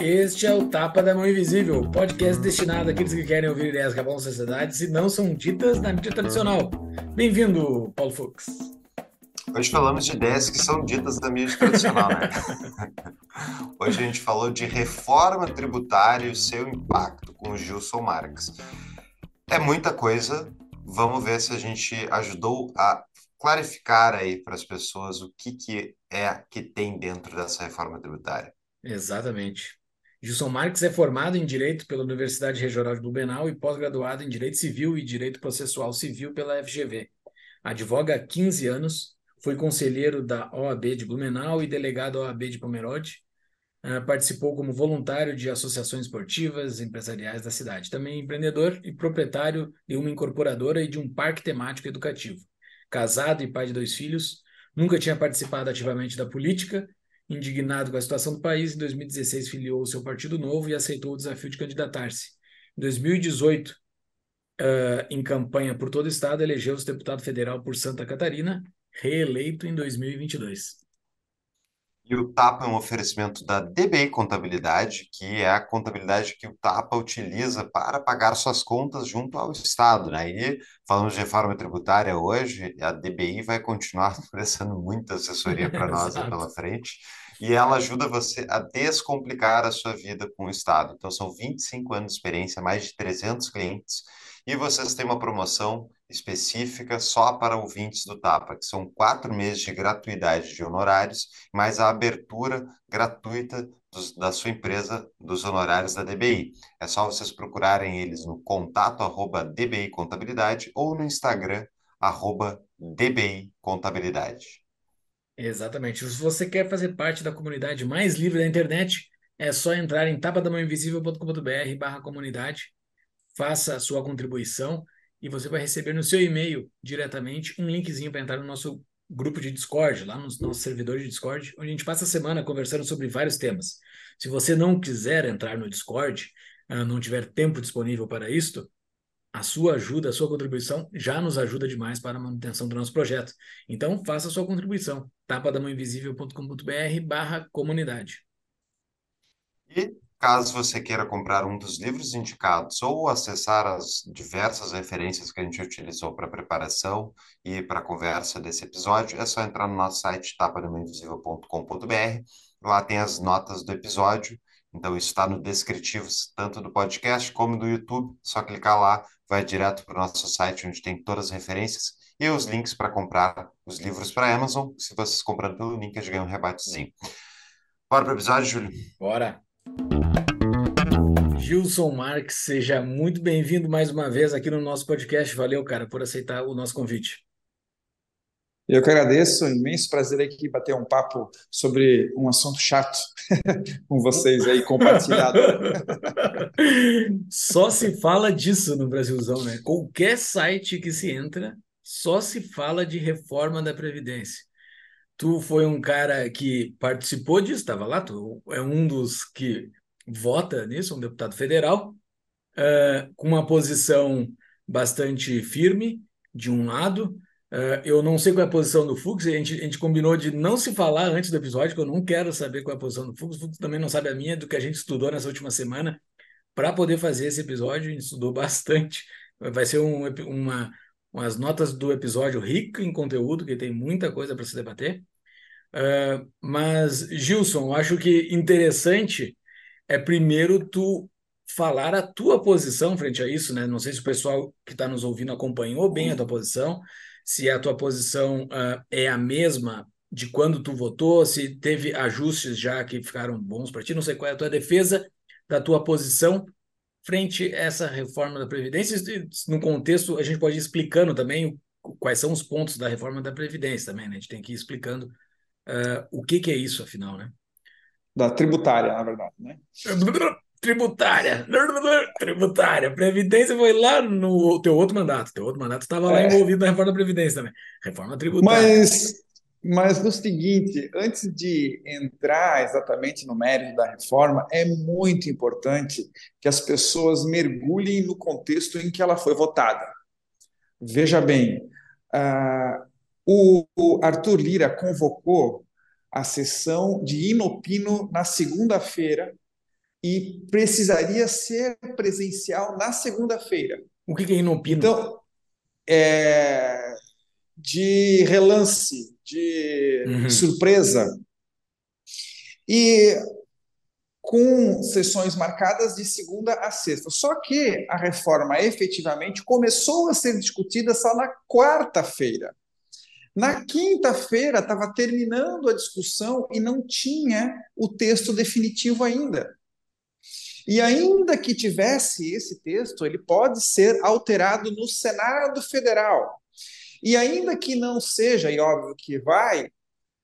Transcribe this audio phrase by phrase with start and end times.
[0.00, 3.98] Este é o Tapa da Mão Invisível, podcast destinado àqueles que querem ouvir ideias que
[3.98, 6.70] abalam a sociedade e não são ditas na mídia tradicional.
[7.16, 8.46] Bem-vindo, Paulo Fux.
[9.56, 12.28] Hoje falamos de ideias que são ditas da mídia tradicional, né?
[13.78, 18.50] Hoje a gente falou de reforma tributária e o seu impacto com o Gilson Marques.
[19.48, 20.52] É muita coisa,
[20.84, 23.04] vamos ver se a gente ajudou a
[23.38, 28.52] clarificar aí para as pessoas o que, que é que tem dentro dessa reforma tributária.
[28.82, 29.78] Exatamente.
[30.20, 34.56] Gilson Marques é formado em Direito pela Universidade Regional de Blumenau e pós-graduado em Direito
[34.56, 37.08] Civil e Direito Processual Civil pela FGV.
[37.62, 39.13] Advoga há 15 anos,
[39.44, 43.22] foi conselheiro da OAB de Blumenau e delegado OAB de Pomerode.
[43.84, 47.90] Uh, participou como voluntário de associações esportivas empresariais da cidade.
[47.90, 52.40] Também empreendedor e proprietário de uma incorporadora e de um parque temático educativo.
[52.90, 54.42] Casado e pai de dois filhos,
[54.74, 56.88] nunca tinha participado ativamente da política
[57.28, 61.14] Indignado com a situação do país, em 2016 filiou o seu Partido Novo e aceitou
[61.14, 62.32] o desafio de candidatar-se.
[62.76, 63.70] Em 2018,
[64.60, 68.62] uh, em campanha por todo o estado, elegeu-se deputado federal por Santa Catarina,
[69.00, 70.84] reeleito em 2022.
[72.06, 76.54] E o TAPA é um oferecimento da DBI Contabilidade, que é a contabilidade que o
[76.60, 80.10] TAPA utiliza para pagar suas contas junto ao Estado.
[80.10, 80.28] Né?
[80.28, 86.12] E falamos de reforma tributária hoje, a DBI vai continuar oferecendo muita assessoria para nós
[86.12, 86.98] pela frente,
[87.40, 90.94] e ela ajuda você a descomplicar a sua vida com o Estado.
[90.96, 94.02] Então, são 25 anos de experiência, mais de 300 clientes,
[94.46, 99.60] e vocês têm uma promoção específica só para ouvintes do TAPA, que são quatro meses
[99.60, 106.04] de gratuidade de honorários, mais a abertura gratuita dos, da sua empresa dos honorários da
[106.04, 106.52] DBI.
[106.80, 111.66] É só vocês procurarem eles no contato arroba DBI Contabilidade ou no Instagram
[112.00, 114.62] arroba DBI Contabilidade.
[115.36, 116.08] Exatamente.
[116.08, 120.18] Se você quer fazer parte da comunidade mais livre da internet, é só entrar em
[120.18, 122.72] tapadamãoinvisível.com.br barra comunidade,
[123.36, 124.84] faça a sua contribuição
[125.24, 129.40] e você vai receber no seu e-mail diretamente um linkzinho para entrar no nosso grupo
[129.40, 132.84] de Discord, lá no nosso servidor de Discord, onde a gente passa a semana conversando
[132.84, 133.78] sobre vários temas.
[134.18, 136.30] Se você não quiser entrar no Discord,
[136.68, 138.70] ah, não tiver tempo disponível para isto,
[139.32, 142.92] a sua ajuda, a sua contribuição já nos ajuda demais para a manutenção do nosso
[142.92, 143.32] projeto.
[143.66, 145.10] Então, faça a sua contribuição.
[145.26, 148.26] tapadamãoinvisível.com.br barra comunidade.
[149.74, 155.38] E Caso você queira comprar um dos livros indicados ou acessar as diversas referências que
[155.38, 157.12] a gente utilizou para a preparação
[157.44, 162.22] e para a conversa desse episódio, é só entrar no nosso site tapadamainvisível.com.br.
[162.62, 164.40] Lá tem as notas do episódio,
[164.72, 168.16] então isso está no descritivo tanto do podcast como do YouTube.
[168.22, 172.30] Só clicar lá, vai direto para o nosso site onde tem todas as referências e
[172.30, 174.70] os links para comprar os livros para a Amazon.
[174.78, 176.90] Se vocês comprarem pelo link, eles ganham um rebatezinho.
[177.90, 178.72] Bora para o episódio, Júlio?
[178.98, 179.44] Bora!
[181.44, 185.36] Gilson Marques, seja muito bem-vindo mais uma vez aqui no nosso podcast.
[185.36, 187.22] Valeu, cara, por aceitar o nosso convite.
[188.66, 192.98] Eu que agradeço, imenso prazer aqui bater um papo sobre um assunto chato
[193.86, 195.38] com vocês aí compartilhado.
[197.28, 199.60] só se fala disso no Brasilzão, né?
[199.62, 204.42] Qualquer site que se entra, só se fala de reforma da Previdência.
[205.18, 209.70] Tu foi um cara que participou disso, estava lá, tu é um dos que
[210.06, 211.94] vota nisso, um deputado federal,
[212.56, 214.28] uh, com uma posição
[214.66, 216.00] bastante firme,
[216.34, 217.16] de um lado.
[217.52, 220.16] Uh, eu não sei qual é a posição do Fux, a gente, a gente combinou
[220.16, 222.80] de não se falar antes do episódio, que eu não quero saber qual é a
[222.80, 225.10] posição do Fux, o Fux também não sabe a minha, do que a gente estudou
[225.10, 226.00] nessa última semana,
[226.54, 229.04] para poder fazer esse episódio, a gente estudou bastante.
[229.40, 230.70] Vai ser um, uma,
[231.12, 235.02] umas notas do episódio rico em conteúdo, que tem muita coisa para se debater.
[235.74, 239.36] Uh, mas, Gilson, acho que interessante
[239.88, 241.08] é primeiro tu
[241.46, 243.66] falar a tua posição frente a isso, né?
[243.66, 246.80] Não sei se o pessoal que está nos ouvindo acompanhou bem a tua posição,
[247.24, 252.58] se a tua posição uh, é a mesma de quando tu votou, se teve ajustes
[252.58, 255.08] já que ficaram bons para ti, não sei qual é a tua defesa
[255.48, 256.46] da tua posição
[257.04, 258.96] frente a essa reforma da Previdência.
[259.48, 261.60] No contexto, a gente pode ir explicando também
[261.98, 264.16] quais são os pontos da reforma da Previdência também, né?
[264.16, 267.30] A gente tem que ir explicando uh, o que, que é isso, afinal, né?
[268.14, 269.58] Da tributária, na verdade, né?
[270.60, 271.46] Tributária,
[272.18, 276.26] tributária, previdência foi lá no teu outro mandato, teu outro mandato estava lá é.
[276.26, 277.52] envolvido na reforma da previdência também,
[277.84, 278.78] reforma tributária.
[278.78, 279.24] Mas
[279.62, 286.48] Mas no seguinte, antes de entrar exatamente no mérito da reforma, é muito importante que
[286.48, 289.86] as pessoas mergulhem no contexto em que ela foi votada.
[290.78, 291.66] Veja bem,
[292.14, 292.84] uh,
[293.26, 295.63] o Arthur Lira convocou
[296.14, 299.34] a sessão de inopino na segunda-feira
[300.00, 303.82] e precisaria ser presencial na segunda-feira.
[304.06, 304.78] O que é inopino?
[304.78, 305.20] Então,
[305.88, 306.94] é
[307.56, 310.30] de relance, de uhum.
[310.30, 311.18] surpresa.
[312.68, 313.16] E
[314.20, 317.10] com sessões marcadas de segunda a sexta.
[317.10, 322.54] Só que a reforma efetivamente começou a ser discutida só na quarta-feira.
[323.34, 329.56] Na quinta-feira estava terminando a discussão e não tinha o texto definitivo ainda.
[330.66, 336.40] E ainda que tivesse esse texto, ele pode ser alterado no Senado Federal.
[337.02, 339.68] E ainda que não seja, e óbvio que vai,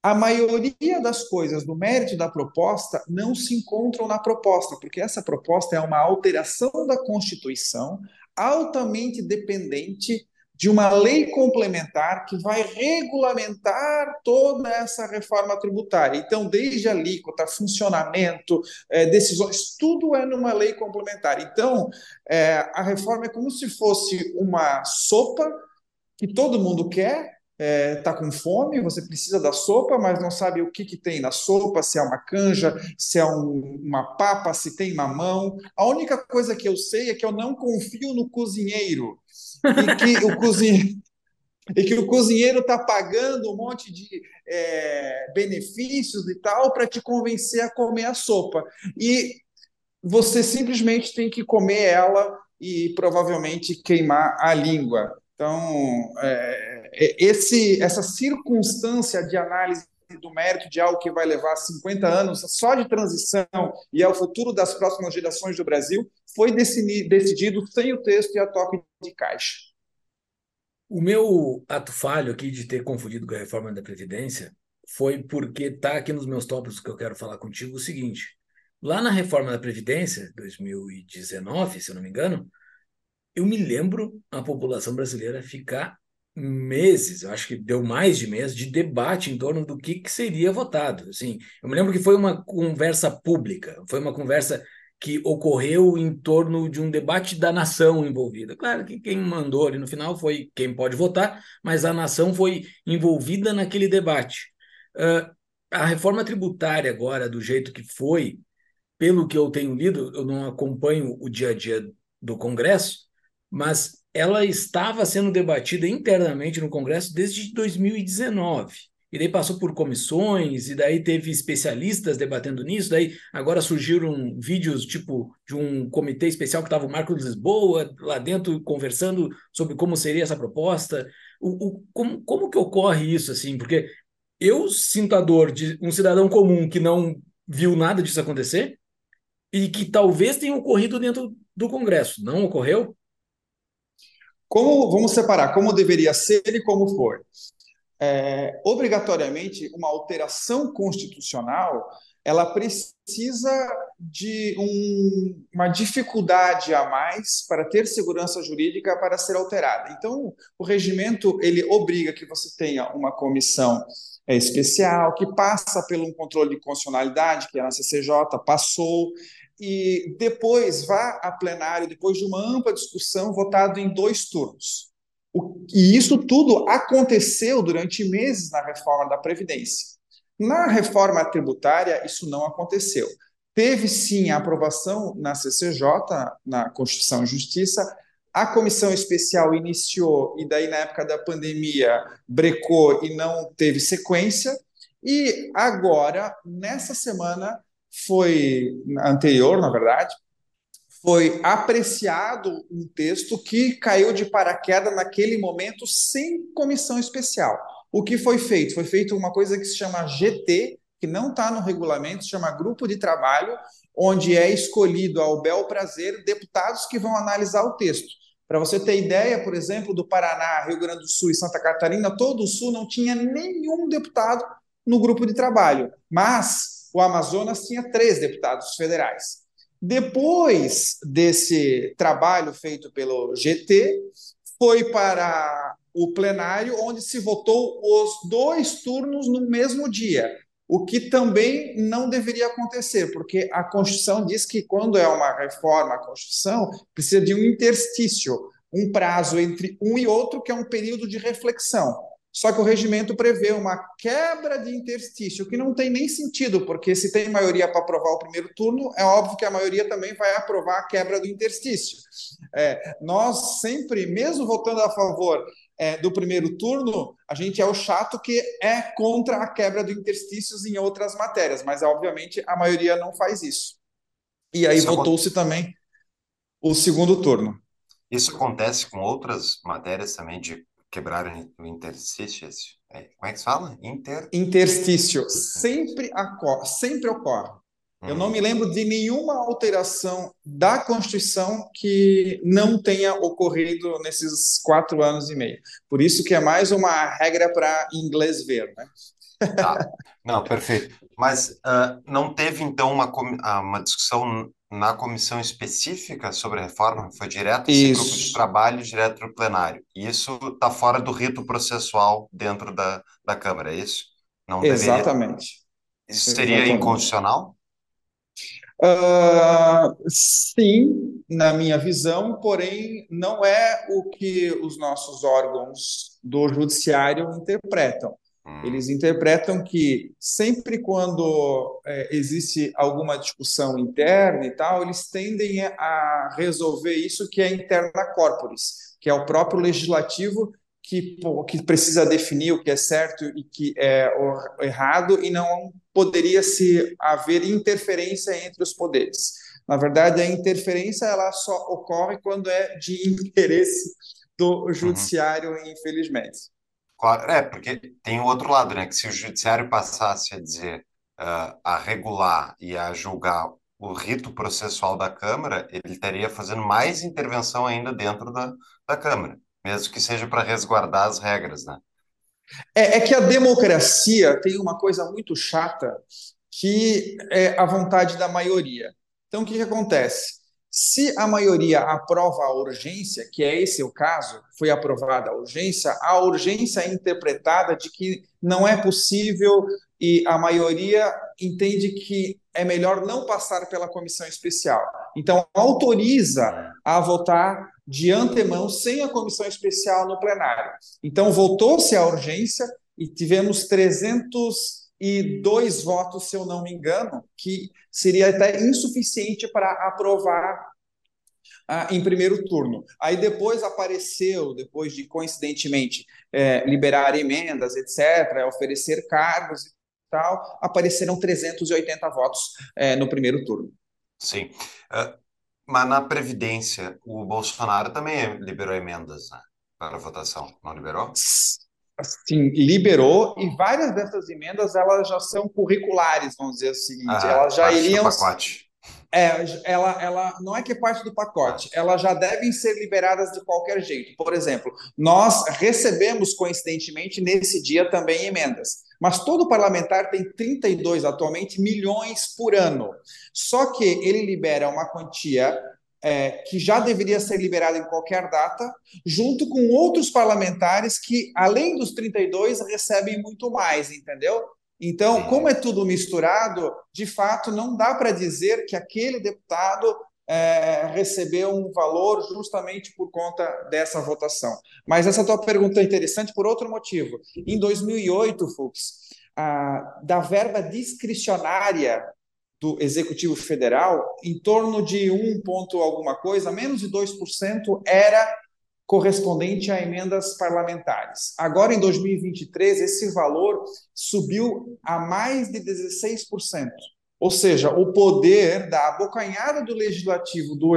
[0.03, 5.23] a maioria das coisas do mérito da proposta não se encontram na proposta, porque essa
[5.23, 8.01] proposta é uma alteração da Constituição
[8.35, 10.27] altamente dependente
[10.61, 16.19] de uma lei complementar que vai regulamentar toda essa reforma tributária.
[16.19, 18.61] Então, desde alíquota, funcionamento,
[18.91, 21.41] é, decisões, tudo é numa lei complementar.
[21.41, 21.89] Então,
[22.29, 25.51] é, a reforma é como se fosse uma sopa
[26.19, 30.31] que todo mundo quer, está é, tá com fome, você precisa da sopa, mas não
[30.31, 34.15] sabe o que, que tem na sopa, se é uma canja, se é um, uma
[34.19, 35.57] papa, se tem mamão.
[35.75, 39.19] A única coisa que eu sei é que eu não confio no cozinheiro
[39.65, 41.01] e que o cozinheiro
[41.77, 47.01] e que o cozinheiro está pagando um monte de é, benefícios e tal para te
[47.01, 48.65] convencer a comer a sopa.
[48.99, 49.37] E
[50.03, 55.17] você simplesmente tem que comer ela e provavelmente queimar a língua.
[55.35, 59.87] Então, é, é esse, essa circunstância de análise
[60.19, 63.47] do mérito de algo que vai levar 50 anos só de transição
[63.93, 68.39] e é o futuro das próximas gerações do Brasil, foi decidido sem o texto e
[68.39, 69.71] a toque de caixa.
[70.89, 74.55] O meu ato falho aqui de ter confundido com a reforma da Previdência
[74.89, 78.37] foi porque está aqui nos meus tópicos que eu quero falar contigo o seguinte.
[78.83, 82.51] Lá na reforma da Previdência, 2019, se eu não me engano,
[83.35, 85.97] eu me lembro a população brasileira ficar
[86.41, 90.53] meses, acho que deu mais de mês, de debate em torno do que, que seria
[90.53, 91.09] votado.
[91.11, 94.65] Assim, eu me lembro que foi uma conversa pública, foi uma conversa
[95.01, 98.55] que ocorreu em torno de um debate da nação envolvida.
[98.55, 102.67] Claro que quem mandou ali no final foi quem pode votar, mas a nação foi
[102.87, 104.53] envolvida naquele debate.
[104.95, 105.35] Uh,
[105.71, 108.39] a reforma tributária agora, do jeito que foi,
[108.99, 111.91] pelo que eu tenho lido, eu não acompanho o dia a dia
[112.21, 113.07] do Congresso,
[113.51, 118.75] mas ela estava sendo debatida internamente no Congresso desde 2019.
[119.13, 124.87] E daí passou por comissões, e daí teve especialistas debatendo nisso, daí agora surgiram vídeos
[124.87, 129.97] tipo de um comitê especial que estava o Marcos Lisboa lá dentro conversando sobre como
[129.97, 131.09] seria essa proposta.
[131.41, 133.59] O, o, como, como que ocorre isso, assim?
[133.59, 133.89] Porque
[134.39, 138.79] eu sinto a dor de um cidadão comum que não viu nada disso acontecer
[139.53, 142.25] e que talvez tenha ocorrido dentro do Congresso.
[142.25, 142.97] Não ocorreu?
[144.51, 147.21] Como vamos separar como deveria ser e como foi?
[148.03, 151.89] É, obrigatoriamente, uma alteração constitucional
[152.25, 153.51] ela precisa
[153.99, 159.95] de um, uma dificuldade a mais para ter segurança jurídica para ser alterada.
[159.97, 163.83] Então, o regimento ele obriga que você tenha uma comissão
[164.27, 168.13] é, especial que passa pelo um controle de constitucionalidade que é na CCJ
[168.45, 169.13] passou
[169.61, 174.91] e depois vá a plenário, depois de uma ampla discussão, votado em dois turnos.
[175.33, 179.99] O, e isso tudo aconteceu durante meses na reforma da Previdência.
[180.39, 183.07] Na reforma tributária, isso não aconteceu.
[183.55, 185.85] Teve sim a aprovação na CCJ,
[186.47, 187.85] na Constituição e Justiça,
[188.33, 194.57] a comissão especial iniciou e daí na época da pandemia brecou e não teve sequência.
[195.03, 197.59] E agora, nessa semana,
[198.07, 198.71] foi
[199.05, 200.15] anterior, na verdade,
[201.03, 207.59] foi apreciado um texto que caiu de paraquedas naquele momento sem comissão especial.
[207.91, 208.75] O que foi feito?
[208.75, 212.51] Foi feito uma coisa que se chama GT, que não está no regulamento, se chama
[212.51, 213.57] Grupo de Trabalho,
[213.97, 218.09] onde é escolhido ao bel prazer deputados que vão analisar o texto.
[218.47, 222.15] Para você ter ideia, por exemplo, do Paraná, Rio Grande do Sul e Santa Catarina,
[222.17, 224.45] todo o Sul não tinha nenhum deputado
[224.87, 225.91] no grupo de trabalho.
[226.11, 229.41] Mas o Amazonas tinha três deputados federais.
[229.81, 233.99] Depois desse trabalho feito pelo GT,
[234.59, 240.31] foi para o plenário, onde se votou os dois turnos no mesmo dia,
[240.69, 245.95] o que também não deveria acontecer, porque a Constituição diz que quando é uma reforma
[245.95, 248.39] à Constituição, precisa de um interstício,
[248.73, 252.10] um prazo entre um e outro, que é um período de reflexão.
[252.33, 256.95] Só que o regimento prevê uma quebra de interstício, que não tem nem sentido, porque
[256.95, 260.37] se tem maioria para aprovar o primeiro turno, é óbvio que a maioria também vai
[260.37, 261.99] aprovar a quebra do interstício.
[262.55, 265.45] É, nós sempre, mesmo votando a favor
[265.77, 269.91] é, do primeiro turno, a gente é o chato que é contra a quebra do
[269.91, 273.75] interstícios em outras matérias, mas obviamente a maioria não faz isso.
[274.55, 275.75] E aí votou-se também
[276.61, 277.61] o segundo turno.
[278.11, 281.27] Isso acontece com outras matérias também de quebrar
[281.59, 282.49] o interstício?
[282.93, 283.79] É, como é que se fala?
[283.83, 284.29] Inter...
[284.33, 285.29] Interstício.
[285.31, 286.11] Sempre,
[286.65, 287.61] sempre ocorre.
[288.03, 288.33] Eu não uhum.
[288.33, 295.37] me lembro de nenhuma alteração da Constituição que não tenha ocorrido nesses quatro anos e
[295.37, 295.61] meio.
[295.89, 298.87] Por isso que é mais uma regra para inglês ver, né?
[299.55, 299.87] Tá.
[300.25, 300.95] Não, perfeito.
[301.17, 307.11] Mas uh, não teve, então, uma, ah, uma discussão na comissão específica sobre a reforma?
[307.17, 309.85] Foi direto esse grupo de trabalho, direto para o plenário.
[309.95, 314.05] E isso está fora do rito processual dentro da, da Câmara, é isso?
[314.49, 315.61] Não Exatamente.
[316.09, 316.77] Isso seria Exatamente.
[316.77, 317.57] inconstitucional?
[318.83, 327.31] Uh, sim, na minha visão, porém, não é o que os nossos órgãos do judiciário
[327.35, 328.17] interpretam.
[328.47, 328.63] Hum.
[328.65, 336.35] Eles interpretam que sempre quando é, existe alguma discussão interna e tal, eles tendem a
[336.37, 341.19] resolver isso que é interna corporis, que é o próprio legislativo que,
[341.49, 344.11] que precisa definir o que é certo e que é
[344.61, 349.35] errado e não poderia se haver interferência entre os poderes.
[349.69, 353.95] Na verdade, a interferência ela só ocorre quando é de interesse
[354.37, 354.75] do uhum.
[354.75, 355.67] judiciário, uhum.
[355.67, 356.51] infelizmente.
[357.01, 358.87] Claro, é, porque tem o outro lado, né?
[358.87, 360.87] Que se o judiciário passasse a dizer,
[361.19, 367.03] uh, a regular e a julgar o rito processual da Câmara, ele estaria fazendo mais
[367.03, 368.53] intervenção ainda dentro da,
[368.87, 371.79] da Câmara, mesmo que seja para resguardar as regras, né?
[372.75, 375.97] É, é, que a democracia tem uma coisa muito chata
[376.51, 378.93] que é a vontade da maioria.
[379.29, 380.40] Então, o que, que acontece?
[380.83, 385.95] Se a maioria aprova a urgência, que é esse o caso, foi aprovada a urgência,
[386.01, 389.67] a urgência é interpretada de que não é possível
[390.01, 394.81] e a maioria entende que é melhor não passar pela comissão especial.
[395.15, 400.73] Então, autoriza a votar de antemão sem a comissão especial no plenário.
[401.03, 408.31] Então, votou-se a urgência e tivemos 302 votos, se eu não me engano, que seria
[408.31, 410.70] até insuficiente para aprovar
[411.73, 412.85] ah, em primeiro turno.
[413.01, 419.71] Aí depois apareceu, depois de coincidentemente é, liberar emendas, etc., oferecer cargos e
[420.11, 422.41] tal, apareceram 380 votos
[422.75, 423.73] é, no primeiro turno.
[424.19, 424.51] Sim.
[424.93, 425.17] Uh,
[425.65, 429.39] mas na Previdência, o Bolsonaro também liberou emendas né,
[429.79, 431.13] para votação, não liberou?
[431.15, 437.29] Sim, liberou e várias dessas emendas elas já são curriculares, vamos dizer o seguinte, ah,
[437.29, 438.70] elas já iriam pacote.
[439.13, 443.33] É, ela, ela não é que é parte do pacote, elas já devem ser liberadas
[443.33, 444.15] de qualquer jeito.
[444.17, 451.61] Por exemplo, nós recebemos coincidentemente nesse dia também emendas, mas todo parlamentar tem 32 atualmente
[451.61, 452.91] milhões por ano.
[453.33, 455.59] Só que ele libera uma quantia
[456.03, 458.73] é, que já deveria ser liberada em qualquer data,
[459.05, 464.45] junto com outros parlamentares que, além dos 32, recebem muito mais, entendeu?
[464.81, 469.95] Então, como é tudo misturado, de fato, não dá para dizer que aquele deputado
[470.27, 474.57] é, recebeu um valor justamente por conta dessa votação.
[474.87, 477.21] Mas essa tua pergunta é interessante por outro motivo.
[477.47, 482.03] Em 2008, Fux, a, da verba discricionária
[482.61, 488.33] do Executivo Federal, em torno de um ponto alguma coisa, menos de 2%, era
[488.91, 491.33] correspondente a emendas parlamentares.
[491.39, 493.63] Agora, em 2023, esse valor
[493.95, 496.27] subiu a mais de 16%.
[497.21, 500.73] Ou seja, o poder da abocanhada do legislativo do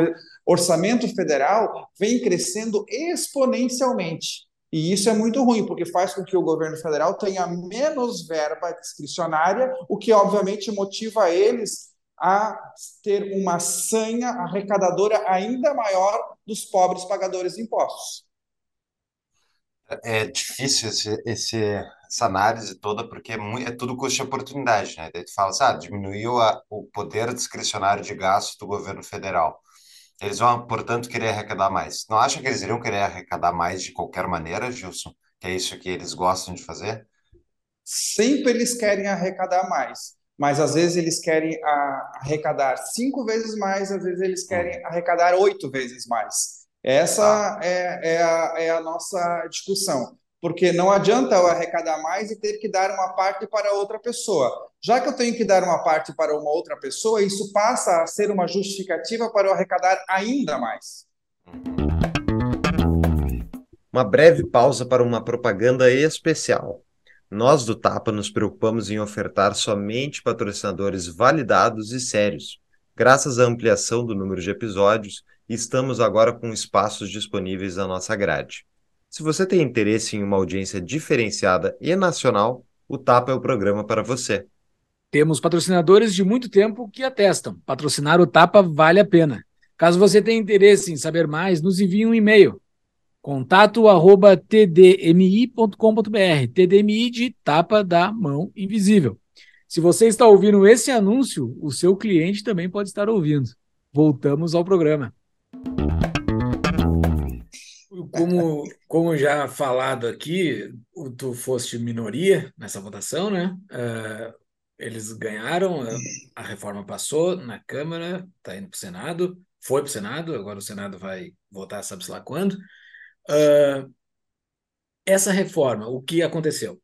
[0.45, 4.43] orçamento federal vem crescendo exponencialmente.
[4.71, 8.73] E isso é muito ruim, porque faz com que o governo federal tenha menos verba
[8.73, 11.89] discricionária, o que obviamente motiva eles
[12.19, 12.59] a
[13.01, 18.25] ter uma sanha arrecadadora ainda maior dos pobres pagadores de impostos.
[20.03, 21.57] É difícil esse, esse,
[22.07, 25.11] essa análise toda, porque é, muito, é tudo custo de oportunidade, né?
[25.13, 29.61] Daí tu fala assim, ah, diminuiu a, o poder discricionário de gasto do governo federal.
[30.21, 32.05] Eles vão, portanto, querer arrecadar mais.
[32.09, 35.13] Não acha que eles iriam querer arrecadar mais de qualquer maneira, Gilson?
[35.39, 37.05] Que é isso que eles gostam de fazer?
[37.83, 44.03] Sempre eles querem arrecadar mais, mas às vezes eles querem arrecadar cinco vezes mais, às
[44.03, 46.63] vezes eles querem arrecadar oito vezes mais.
[46.83, 47.59] Essa ah.
[47.63, 52.57] é, é, a, é a nossa discussão porque não adianta eu arrecadar mais e ter
[52.57, 54.51] que dar uma parte para outra pessoa.
[54.83, 58.07] Já que eu tenho que dar uma parte para uma outra pessoa, isso passa a
[58.07, 61.05] ser uma justificativa para eu arrecadar ainda mais.
[63.89, 66.81] Uma breve pausa para uma propaganda especial.
[67.33, 72.59] Nós do Tapa nos preocupamos em ofertar somente patrocinadores validados e sérios.
[72.95, 78.67] Graças à ampliação do número de episódios, estamos agora com espaços disponíveis na nossa grade.
[79.09, 83.83] Se você tem interesse em uma audiência diferenciada e nacional, o Tapa é o programa
[83.83, 84.45] para você.
[85.09, 87.57] Temos patrocinadores de muito tempo que atestam.
[87.65, 89.43] Patrocinar o Tapa vale a pena.
[89.75, 92.61] Caso você tenha interesse em saber mais, nos envie um e-mail.
[93.23, 95.77] Contato arroba tdmi.com.br.
[96.53, 99.17] TDMI de tapa da mão invisível.
[99.65, 103.49] Se você está ouvindo esse anúncio, o seu cliente também pode estar ouvindo.
[103.93, 105.15] Voltamos ao programa.
[108.11, 110.69] Como, como já falado aqui,
[111.17, 113.55] tu foste minoria nessa votação, né?
[113.71, 114.33] Uh,
[114.77, 115.87] eles ganharam,
[116.35, 120.59] a reforma passou na Câmara, está indo para o Senado, foi para o Senado, agora
[120.59, 122.57] o Senado vai votar, sabe-se lá quando.
[123.29, 123.93] Uh,
[125.05, 126.81] essa reforma, o que aconteceu?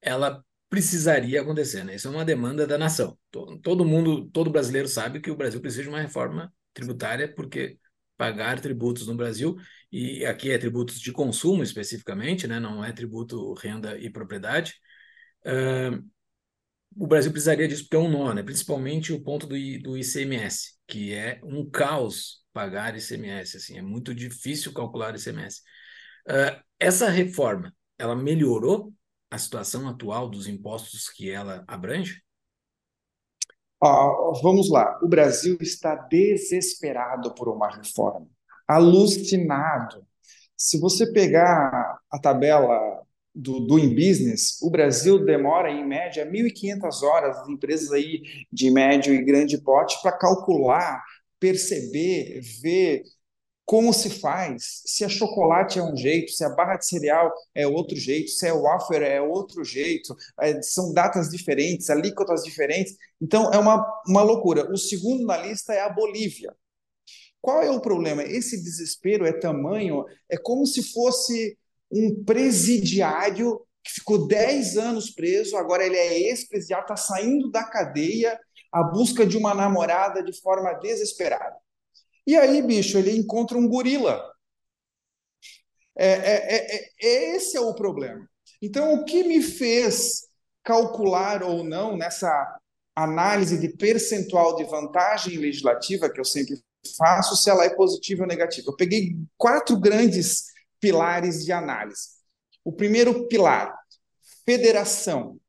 [0.00, 1.94] Ela precisaria acontecer, né?
[1.94, 3.18] Isso é uma demanda da nação.
[3.62, 7.78] Todo mundo, todo brasileiro sabe que o Brasil precisa de uma reforma tributária, porque
[8.16, 9.56] pagar tributos no Brasil,
[9.90, 12.58] e aqui é tributos de consumo especificamente, né?
[12.58, 14.74] não é tributo renda e propriedade.
[15.46, 16.04] Uh,
[16.96, 18.42] o Brasil precisaria disso porque é um nó, né?
[18.42, 24.12] principalmente o ponto do, do ICMS, que é um caos pagar ICMS, assim, é muito
[24.12, 25.62] difícil calcular ICMS.
[26.26, 28.92] Uh, essa reforma, ela melhorou
[29.30, 32.20] a situação atual dos impostos que ela abrange?
[34.42, 38.26] vamos lá, o Brasil está desesperado por uma reforma,
[38.66, 40.04] alucinado.
[40.56, 47.38] Se você pegar a tabela do Doing Business, o Brasil demora, em média, 1.500 horas,
[47.38, 51.04] as empresas aí de médio e grande porte, para calcular,
[51.40, 53.02] perceber, ver
[53.68, 57.66] como se faz, se a chocolate é um jeito, se a barra de cereal é
[57.66, 62.96] outro jeito, se é o wafer é outro jeito, é, são datas diferentes, alíquotas diferentes.
[63.20, 64.72] Então, é uma, uma loucura.
[64.72, 66.56] O segundo na lista é a Bolívia.
[67.42, 68.22] Qual é o problema?
[68.22, 71.58] Esse desespero é tamanho, é como se fosse
[71.92, 78.38] um presidiário que ficou 10 anos preso, agora ele é ex-presidiário, está saindo da cadeia
[78.72, 81.56] à busca de uma namorada de forma desesperada.
[82.26, 84.22] E aí, bicho, ele encontra um gorila.
[85.96, 88.28] É, é, é, é, esse é o problema.
[88.60, 90.26] Então, o que me fez
[90.62, 92.58] calcular ou não nessa
[92.94, 96.60] análise de percentual de vantagem legislativa que eu sempre
[96.96, 98.70] faço, se ela é positiva ou negativa?
[98.70, 100.44] Eu peguei quatro grandes
[100.80, 102.18] pilares de análise.
[102.64, 103.74] O primeiro pilar,
[104.44, 105.40] federação.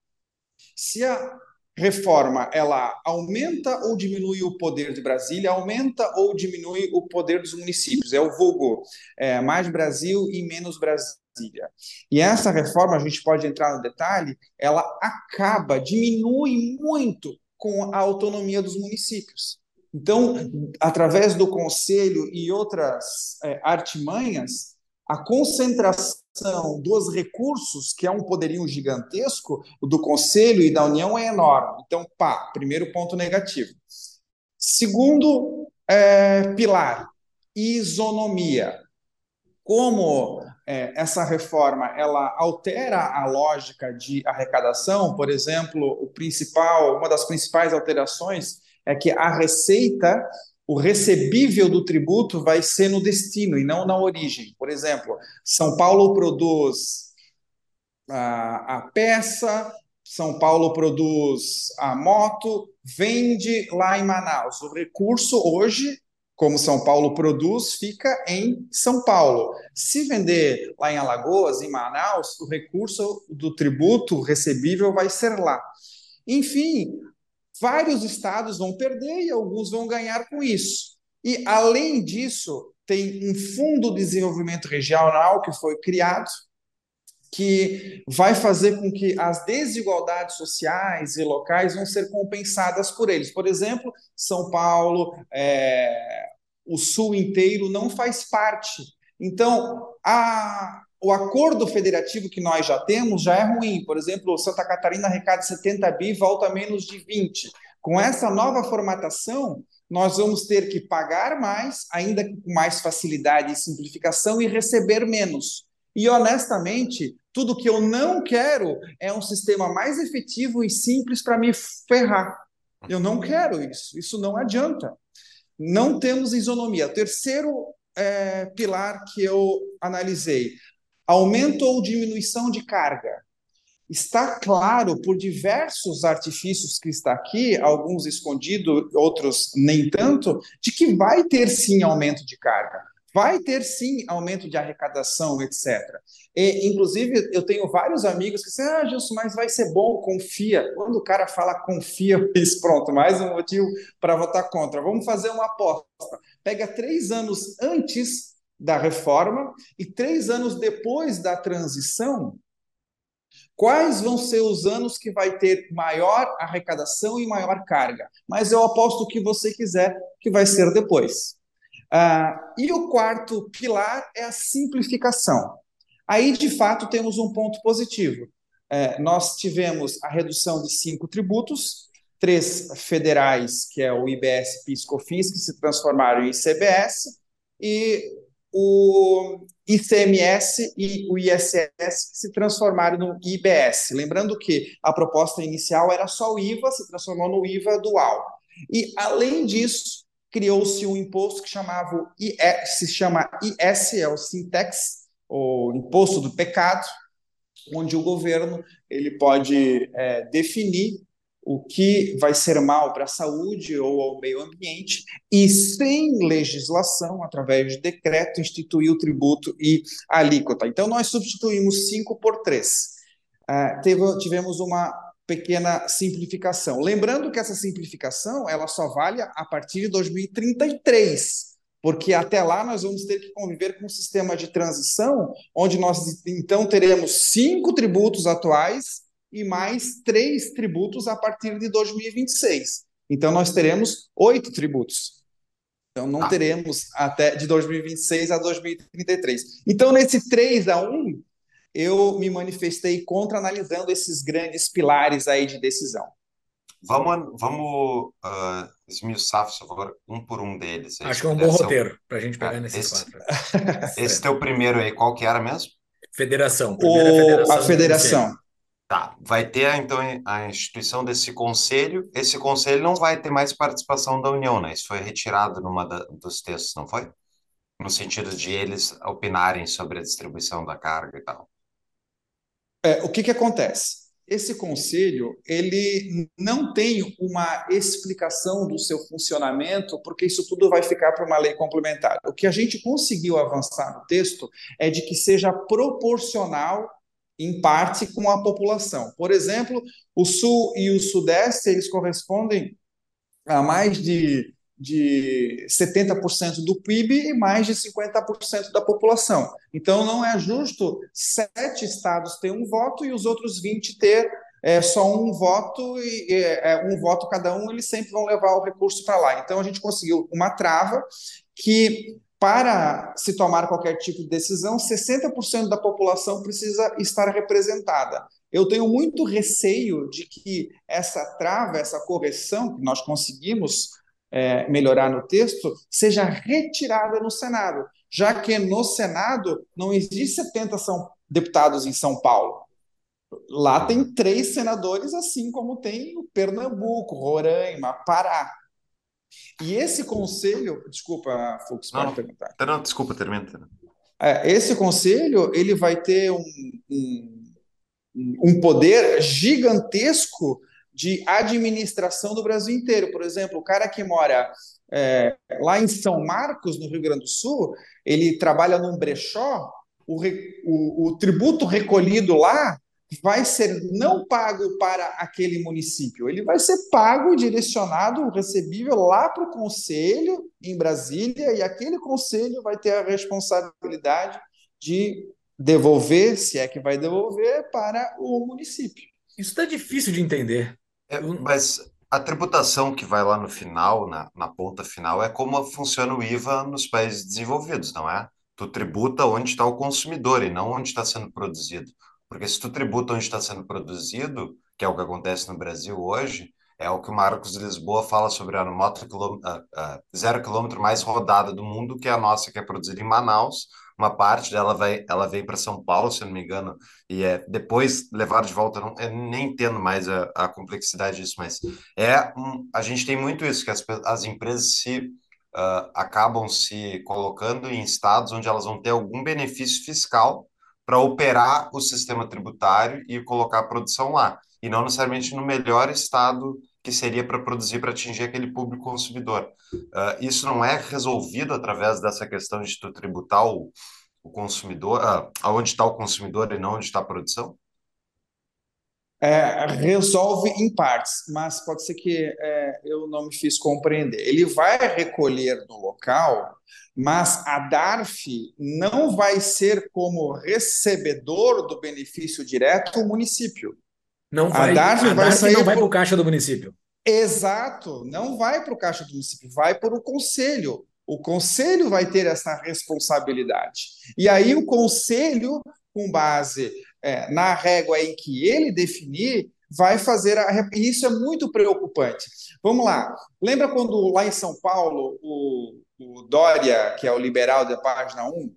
[0.75, 1.38] Se a
[1.80, 7.54] reforma ela aumenta ou diminui o poder de Brasília, aumenta ou diminui o poder dos
[7.54, 8.12] municípios.
[8.13, 8.84] É o vulgo
[9.18, 11.70] é, mais Brasil e menos Brasília.
[12.12, 17.98] E essa reforma, a gente pode entrar no detalhe, ela acaba, diminui muito com a
[17.98, 19.58] autonomia dos municípios.
[19.94, 20.36] Então,
[20.80, 24.76] através do conselho e outras é, artimanhas,
[25.10, 31.26] a concentração dos recursos, que é um poderio gigantesco, do Conselho e da União é
[31.26, 31.84] enorme.
[31.84, 33.72] Então, pá, primeiro ponto negativo.
[34.56, 37.10] Segundo é, pilar,
[37.56, 38.80] isonomia.
[39.63, 47.10] Como é, essa reforma ela altera a lógica de arrecadação, por exemplo, o principal, uma
[47.10, 50.24] das principais alterações é que a receita
[50.69, 54.53] o recebível do tributo vai ser no destino e não na origem.
[54.55, 57.08] Por exemplo, São Paulo produz
[58.08, 64.62] a, a peça, São Paulo produz a moto, vende lá em Manaus.
[64.62, 65.99] O recurso hoje,
[66.36, 69.51] como São Paulo produz, fica em São Paulo.
[69.73, 75.60] Se vender lá em Alagoas, em Manaus, o recurso do tributo recebível vai ser lá.
[76.27, 76.93] Enfim,
[77.62, 80.98] Vários estados vão perder e alguns vão ganhar com isso.
[81.24, 86.30] E, além disso, tem um fundo de desenvolvimento regional que foi criado,
[87.32, 93.32] que vai fazer com que as desigualdades sociais e locais vão ser compensadas por eles.
[93.32, 96.30] Por exemplo, São Paulo, é,
[96.65, 98.84] o sul inteiro não faz parte.
[99.19, 103.83] Então, a, o acordo federativo que nós já temos já é ruim.
[103.85, 107.49] Por exemplo, Santa Catarina arrecada 70 bi, volta menos de 20.
[107.81, 113.55] Com essa nova formatação, nós vamos ter que pagar mais, ainda com mais facilidade e
[113.55, 115.65] simplificação, e receber menos.
[115.95, 121.38] E honestamente, tudo que eu não quero é um sistema mais efetivo e simples para
[121.38, 121.51] me
[121.88, 122.38] ferrar.
[122.88, 123.97] Eu não quero isso.
[123.97, 124.93] Isso não adianta.
[125.57, 126.88] Não temos isonomia.
[126.88, 130.53] Terceiro é, pilar que eu analisei:
[131.10, 133.24] aumento ou diminuição de carga.
[133.89, 140.95] Está claro por diversos artifícios que está aqui, alguns escondidos, outros nem tanto, de que
[140.95, 142.84] vai ter sim aumento de carga.
[143.12, 145.82] Vai ter sim aumento de arrecadação, etc.
[146.36, 150.72] E, inclusive, eu tenho vários amigos que dizem: Ah, Gilson, mas vai ser bom, confia.
[150.76, 153.65] Quando o cara fala confia, eu pronto, mais um motivo
[154.00, 154.80] para votar contra.
[154.80, 155.88] Vamos fazer uma aposta.
[156.43, 162.38] Pega três anos antes da reforma e três anos depois da transição.
[163.56, 168.10] Quais vão ser os anos que vai ter maior arrecadação e maior carga?
[168.28, 171.36] Mas eu aposto o que você quiser, que vai ser depois.
[171.91, 175.58] Ah, e o quarto pilar é a simplificação.
[176.08, 178.28] Aí, de fato, temos um ponto positivo.
[178.69, 184.86] É, nós tivemos a redução de cinco tributos, três federais, que é o IBS, PIS,
[184.86, 187.19] COFINS, que se transformaram em CBS,
[187.60, 188.04] e
[188.51, 193.91] o ICMS e o ISS, se transformaram no IBS.
[193.91, 198.25] Lembrando que a proposta inicial era só o IVA, se transformou no IVA dual.
[198.71, 202.12] E, além disso, criou-se um imposto que chamava
[202.65, 206.85] se chama IS, é o Sintex, o Imposto do Pecado,
[207.75, 211.01] onde o governo ele pode é, definir
[211.49, 217.23] o que vai ser mal para a saúde ou ao meio ambiente e, sem legislação,
[217.23, 220.67] através de decreto, instituir o tributo e a alíquota.
[220.67, 222.67] Então, nós substituímos 5 por 3.
[223.49, 224.93] Uh, é, teve, tivemos uma
[225.25, 226.79] pequena simplificação.
[226.79, 232.83] Lembrando que essa simplificação ela só vale a partir de 2033, porque até lá nós
[232.83, 238.27] vamos ter que conviver com um sistema de transição, onde nós então teremos cinco tributos
[238.27, 242.86] atuais e mais três tributos a partir de 2026.
[243.10, 245.24] Então nós teremos oito tributos.
[245.92, 246.30] Então não ah.
[246.30, 249.63] teremos até de 2026 a 2033.
[249.68, 251.22] Então nesse 3 a 1,
[251.74, 256.06] eu me manifestei contra analisando esses grandes pilares aí de decisão.
[256.82, 261.00] Vamos, vamos uh, esmiuçar, por favor, um por um deles.
[261.02, 263.22] Acho que é um bom roteiro para a gente pegar é, nesses esse, quatro.
[264.02, 265.72] esse teu primeiro aí, qual que era mesmo?
[266.13, 266.78] Federação.
[266.82, 268.38] O, federação a federação.
[268.89, 272.10] Tá, vai ter então a instituição desse conselho.
[272.12, 274.73] Esse conselho não vai ter mais participação da União, né?
[274.73, 277.08] Isso foi retirado numa da, dos textos, não foi?
[277.80, 281.47] No sentido de eles opinarem sobre a distribuição da carga e tal.
[282.84, 284.10] É, o que, que acontece?
[284.28, 291.12] Esse conselho ele não tem uma explicação do seu funcionamento, porque isso tudo vai ficar
[291.12, 292.17] para uma lei complementar.
[292.25, 294.49] O que a gente conseguiu avançar no texto
[294.80, 296.89] é de que seja proporcional
[297.39, 299.13] em parte com a população.
[299.17, 299.82] Por exemplo,
[300.13, 302.78] o sul e o sudeste eles correspondem
[303.47, 309.54] a mais de de 70% do PIB e mais de 50% da população.
[309.73, 314.32] Então, não é justo sete estados ter um voto e os outros 20 ter
[314.63, 318.63] é, só um voto e é, um voto cada um, eles sempre vão levar o
[318.63, 319.39] recurso para lá.
[319.41, 321.04] Então, a gente conseguiu uma trava
[321.54, 328.25] que, para se tomar qualquer tipo de decisão, 60% da população precisa estar representada.
[328.52, 333.89] Eu tenho muito receio de que essa trava, essa correção que nós conseguimos
[334.32, 340.78] é, melhorar no texto seja retirada no Senado, já que no Senado não existe 70
[340.78, 342.62] são deputados em São Paulo.
[343.49, 348.52] Lá tem três senadores, assim como tem o Pernambuco, Roraima, Pará.
[349.62, 352.56] E esse conselho, desculpa, Fux, pode perguntar.
[352.65, 353.46] Não, desculpa, termina.
[354.22, 356.44] É, esse conselho ele vai ter um,
[356.89, 357.46] um,
[358.44, 360.62] um poder gigantesco
[360.94, 363.12] de administração do Brasil inteiro.
[363.12, 364.52] Por exemplo, o cara que mora
[364.92, 367.74] é, lá em São Marcos, no Rio Grande do Sul,
[368.06, 369.72] ele trabalha num brechó,
[370.06, 370.22] o,
[370.65, 372.78] o, o tributo recolhido lá
[373.24, 379.45] vai ser não pago para aquele município, ele vai ser pago, direcionado, recebível lá para
[379.45, 384.39] o conselho em Brasília, e aquele conselho vai ter a responsabilidade
[384.80, 389.04] de devolver, se é que vai devolver, para o município.
[389.38, 390.78] Isso está difícil de entender.
[391.10, 395.63] É, mas a tributação que vai lá no final, na, na ponta final, é como
[395.65, 398.28] funciona o IVA nos países desenvolvidos, não é?
[398.56, 401.91] Tu tributa onde está o consumidor e não onde está sendo produzido.
[402.30, 406.00] Porque se tu tributa onde está sendo produzido, que é o que acontece no Brasil
[406.00, 409.06] hoje, é o que o Marcos de Lisboa fala sobre a moto
[410.15, 413.68] zero quilômetro mais rodada do mundo, que é a nossa, que é produzida em Manaus.
[413.98, 416.78] Uma parte dela vai, ela vem para São Paulo, se eu não me engano,
[417.10, 418.80] e é depois levado de volta.
[418.80, 421.60] Não, eu nem entendo mais a, a complexidade disso, mas
[421.98, 427.04] é um, a gente tem muito isso que as, as empresas se uh, acabam se
[427.04, 430.48] colocando em estados onde elas vão ter algum benefício fiscal
[430.89, 435.88] para operar o sistema tributário e colocar a produção lá, e não necessariamente no melhor
[435.88, 439.47] estado que seria para produzir para atingir aquele público consumidor.
[439.71, 443.71] Uh, isso não é resolvido através dessa questão de tributar o,
[444.23, 447.56] o consumidor, uh, aonde está o consumidor e não onde está a produção?
[449.21, 454.19] É, resolve em partes, mas pode ser que é, eu não me fiz compreender.
[454.19, 456.55] Ele vai recolher no local,
[456.95, 463.77] mas a DARF não vai ser como recebedor do benefício direto o município.
[464.32, 466.73] Não vai, a DARF, a vai sair não vai para o caixa do município.
[467.05, 470.86] Exato, não vai para o caixa do município, vai para o conselho.
[471.08, 473.88] O conselho vai ter essa responsabilidade.
[474.17, 475.60] E aí o conselho,
[475.91, 480.69] com base é, na régua em que ele definir, vai fazer a.
[480.73, 482.25] Isso é muito preocupante.
[482.63, 483.15] Vamos lá.
[483.41, 488.27] Lembra quando lá em São Paulo o, o Dória, que é o liberal da página
[488.27, 488.55] 1, uhum.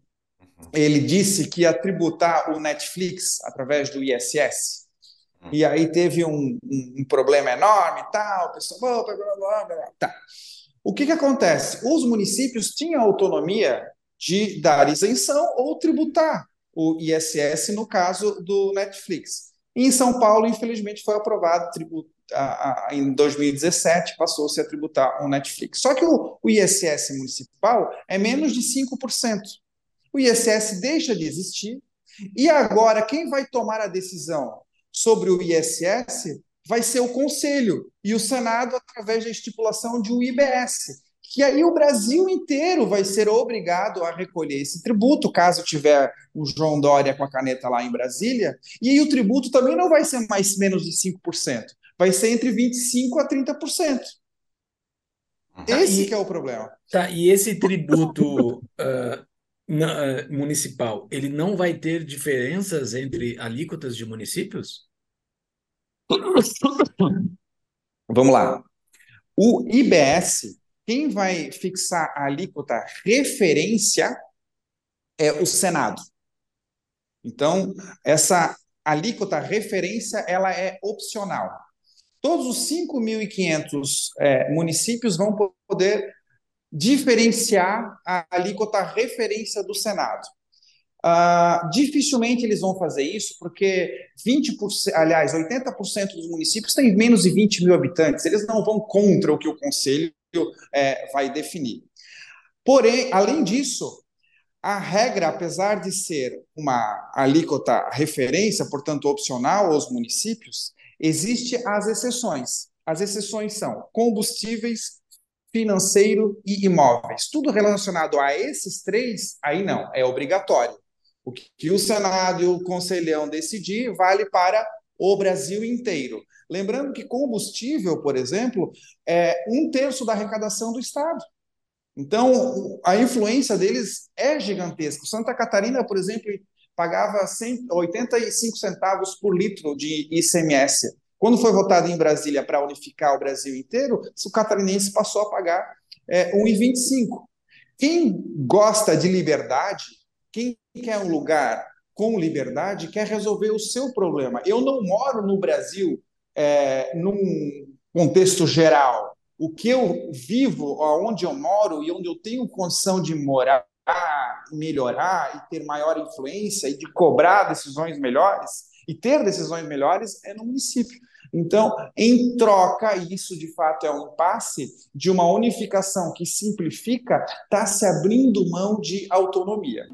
[0.73, 4.83] ele disse que ia tributar o Netflix através do ISS?
[5.51, 9.91] E aí teve um, um, um problema enorme e tal, o pessoal, blá, blá, blá,
[9.99, 10.15] tá.
[10.85, 11.85] O que, que acontece?
[11.85, 13.85] Os municípios tinham autonomia
[14.17, 19.53] de dar isenção ou tributar o ISS no caso do Netflix.
[19.75, 25.25] E em São Paulo, infelizmente, foi aprovado tributo, a, a, em 2017, passou-se a tributar
[25.25, 25.81] o Netflix.
[25.81, 29.41] Só que o, o ISS municipal é menos de 5%.
[30.13, 31.83] O ISS deixa de existir,
[32.37, 38.15] e agora quem vai tomar a decisão sobre o ISS vai ser o Conselho e
[38.15, 43.27] o Senado através da estipulação de um IBS, que aí o Brasil inteiro vai ser
[43.27, 47.91] obrigado a recolher esse tributo, caso tiver o João Dória com a caneta lá em
[47.91, 51.65] Brasília, e aí o tributo também não vai ser mais menos de 5%,
[51.99, 54.01] vai ser entre 25% a 30%.
[55.67, 56.71] Tá, esse e, que é o problema.
[56.91, 59.27] Tá, e esse tributo uh,
[59.67, 64.87] na, uh, municipal, ele não vai ter diferenças entre alíquotas de municípios?
[68.07, 68.63] Vamos lá.
[69.35, 74.17] O IBS, quem vai fixar a alíquota referência
[75.19, 76.03] é o Senado.
[77.25, 77.73] Então,
[78.05, 81.51] essa alíquota referência ela é opcional.
[82.21, 86.13] Todos os 5.500 é, municípios vão poder
[86.71, 90.27] diferenciar a alíquota referência do Senado.
[91.05, 93.93] Uh, dificilmente eles vão fazer isso, porque
[94.25, 99.33] 20%, aliás, 80% dos municípios têm menos de 20 mil habitantes, eles não vão contra
[99.33, 100.15] o que o Conselho
[100.75, 101.85] é, vai definir.
[102.65, 104.03] Porém, além disso,
[104.63, 112.69] a regra, apesar de ser uma alíquota referência, portanto opcional aos municípios, existe as exceções.
[112.87, 115.03] As exceções são combustíveis,
[115.51, 117.29] financeiro e imóveis.
[117.31, 120.77] Tudo relacionado a esses três, aí não, é obrigatório.
[121.25, 124.67] O que o Senado e o Conselhão decidir vale para
[124.99, 126.23] o Brasil inteiro.
[126.51, 128.71] Lembrando que combustível, por exemplo,
[129.07, 131.25] é um terço da arrecadação do Estado.
[131.97, 135.07] Então, a influência deles é gigantesca.
[135.07, 136.31] Santa Catarina, por exemplo,
[136.75, 137.27] pagava
[137.71, 140.97] 85 centavos por litro de ICMS.
[141.19, 145.65] Quando foi votado em Brasília para unificar o Brasil inteiro, o catarinense passou a pagar
[146.09, 147.27] é, 1,25.
[147.79, 148.13] Quem
[148.47, 149.85] gosta de liberdade,
[150.33, 151.65] quem quer um lugar
[152.03, 154.43] com liberdade, quer resolver o seu problema.
[154.45, 156.03] Eu não moro no Brasil
[156.35, 157.17] é, num
[157.93, 159.17] contexto geral.
[159.39, 163.65] O que eu vivo, onde eu moro e onde eu tenho condição de morar,
[164.51, 170.35] melhorar e ter maior influência e de cobrar decisões melhores e ter decisões melhores é
[170.35, 170.99] no município.
[171.33, 177.25] Então, em troca, e isso de fato é um impasse, de uma unificação que simplifica,
[177.45, 179.87] está se abrindo mão de autonomia.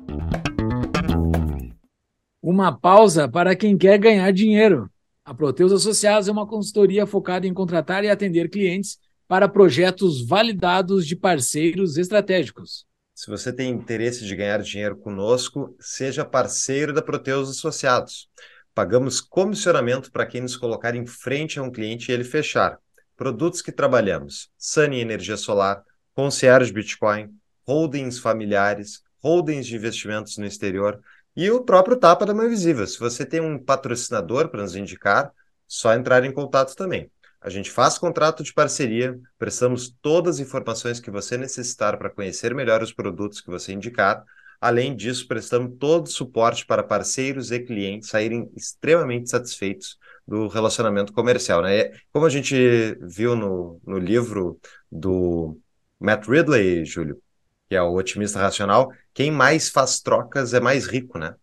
[2.50, 4.90] Uma pausa para quem quer ganhar dinheiro.
[5.22, 11.06] A Proteus Associados é uma consultoria focada em contratar e atender clientes para projetos validados
[11.06, 12.86] de parceiros estratégicos.
[13.14, 18.30] Se você tem interesse de ganhar dinheiro conosco, seja parceiro da Proteus Associados.
[18.74, 22.78] Pagamos comissionamento para quem nos colocar em frente a um cliente e ele fechar.
[23.14, 25.84] produtos que trabalhamos: Sunny Energia Solar,
[26.14, 27.28] Concierge Bitcoin,
[27.66, 30.98] holdings familiares, holdings de investimentos no exterior
[31.38, 32.84] e o próprio Tapa da Mãe Visível.
[32.84, 35.32] Se você tem um patrocinador para nos indicar,
[35.68, 37.08] só entrar em contato também.
[37.40, 42.52] A gente faz contrato de parceria, prestamos todas as informações que você necessitar para conhecer
[42.56, 44.24] melhor os produtos que você indicar.
[44.60, 49.96] Além disso, prestamos todo o suporte para parceiros e clientes saírem extremamente satisfeitos
[50.26, 51.62] do relacionamento comercial.
[51.62, 51.92] Né?
[52.12, 54.58] Como a gente viu no, no livro
[54.90, 55.56] do
[56.00, 57.22] Matt Ridley, Júlio,
[57.68, 61.34] que é o otimista racional, quem mais faz trocas é mais rico, né?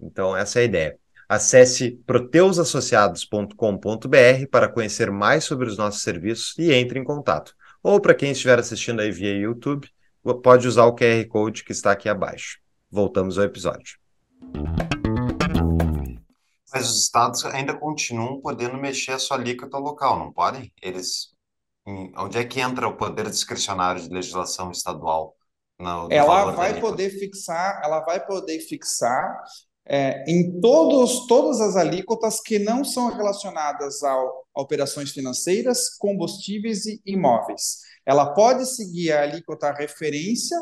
[0.00, 0.98] Então, essa é a ideia.
[1.28, 7.54] Acesse proteusassociados.com.br para conhecer mais sobre os nossos serviços e entre em contato.
[7.82, 9.88] Ou para quem estiver assistindo aí via YouTube,
[10.42, 12.58] pode usar o QR Code que está aqui abaixo.
[12.90, 13.98] Voltamos ao episódio.
[16.72, 20.72] Mas os estados ainda continuam podendo mexer a sua alíquota local, não podem?
[20.82, 21.32] Eles.
[22.16, 25.36] Onde é que entra o poder discricionário de legislação estadual?
[25.82, 29.42] No ela vai poder fixar, ela vai poder fixar
[29.84, 36.86] é, em todos, todas as alíquotas que não são relacionadas ao, a operações financeiras, combustíveis
[36.86, 37.78] e imóveis.
[38.06, 40.56] Ela pode seguir a alíquota referência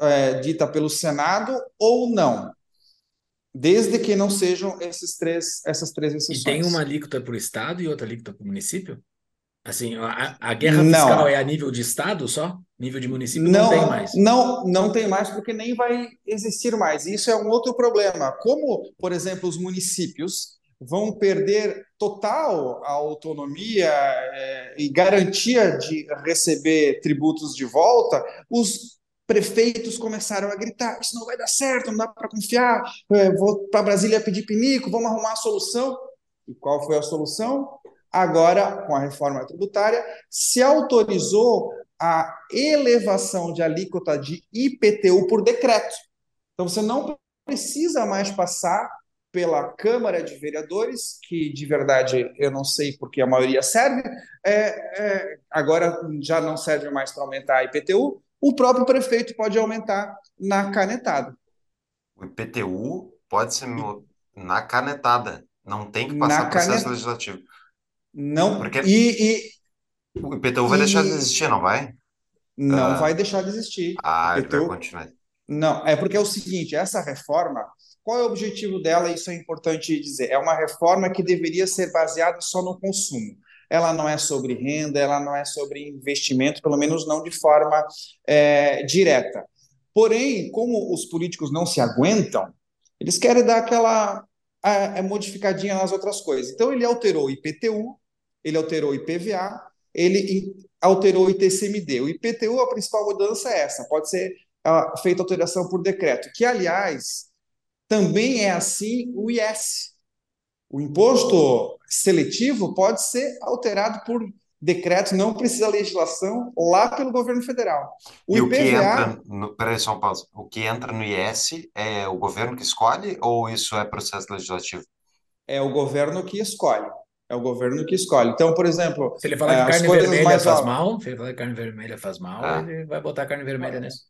[0.00, 2.52] é, dita pelo Senado ou não,
[3.54, 6.42] desde que não sejam esses três, essas três exceções.
[6.42, 9.02] E tem uma alíquota para o Estado e outra alíquota para o município?
[9.68, 11.28] Assim, a, a guerra fiscal não.
[11.28, 12.56] é a nível de estado só?
[12.78, 14.14] Nível de município não, não tem mais?
[14.14, 17.06] Não, não tem mais porque nem vai existir mais.
[17.06, 18.32] Isso é um outro problema.
[18.40, 27.00] Como, por exemplo, os municípios vão perder total a autonomia é, e garantia de receber
[27.02, 32.08] tributos de volta, os prefeitos começaram a gritar: isso não vai dar certo, não dá
[32.08, 35.94] para confiar, é, vou para Brasília pedir pinico, vamos arrumar a solução.
[36.46, 37.68] E qual foi a solução?
[38.10, 45.94] Agora, com a reforma tributária, se autorizou a elevação de alíquota de IPTU por decreto.
[46.54, 48.88] Então, você não precisa mais passar
[49.30, 54.02] pela Câmara de Vereadores, que de verdade eu não sei porque a maioria serve,
[54.44, 59.58] é, é, agora já não serve mais para aumentar a IPTU, o próprio prefeito pode
[59.58, 61.36] aumentar na canetada.
[62.16, 63.68] O IPTU pode ser
[64.34, 66.88] na canetada, não tem que passar na processo canet...
[66.88, 67.38] legislativo.
[68.20, 69.50] Não, Porque e, e
[70.20, 71.94] o IPTU vai e, deixar de existir, não vai?
[72.56, 73.94] Não uh, vai deixar de existir.
[74.02, 75.08] Ah, IPTU, ele vai continuar.
[75.46, 77.64] Não, é porque é o seguinte, essa reforma,
[78.02, 79.08] qual é o objetivo dela?
[79.08, 80.32] Isso é importante dizer.
[80.32, 83.36] É uma reforma que deveria ser baseada só no consumo.
[83.70, 87.86] Ela não é sobre renda, ela não é sobre investimento, pelo menos não de forma
[88.26, 89.44] é, direta.
[89.94, 92.52] Porém, como os políticos não se aguentam,
[92.98, 94.24] eles querem dar aquela
[94.64, 96.52] é, modificadinha nas outras coisas.
[96.52, 97.96] Então, ele alterou o IPTU,
[98.48, 99.62] ele alterou o IPVA,
[99.94, 102.00] ele alterou o ITCMD.
[102.00, 104.32] O IPTU, a principal mudança é essa, pode ser
[104.66, 107.26] uh, feita alteração por decreto, que, aliás,
[107.86, 109.94] também é assim o IS.
[110.70, 114.22] O imposto seletivo pode ser alterado por
[114.60, 117.92] decreto, não precisa legislação lá pelo governo federal.
[118.26, 120.26] O e IPVA, o que entra no, peraí, só pausa.
[120.34, 124.84] O que entra no IS é o governo que escolhe ou isso é processo legislativo?
[125.46, 126.90] É o governo que escolhe.
[127.28, 128.30] É o governo que escolhe.
[128.30, 129.16] Então, por exemplo.
[129.18, 131.98] Se ele falar que é, carne vermelha faz mal, se ele falar que carne vermelha
[131.98, 132.64] faz mal, ah.
[132.66, 134.04] ele vai botar carne vermelha nisso.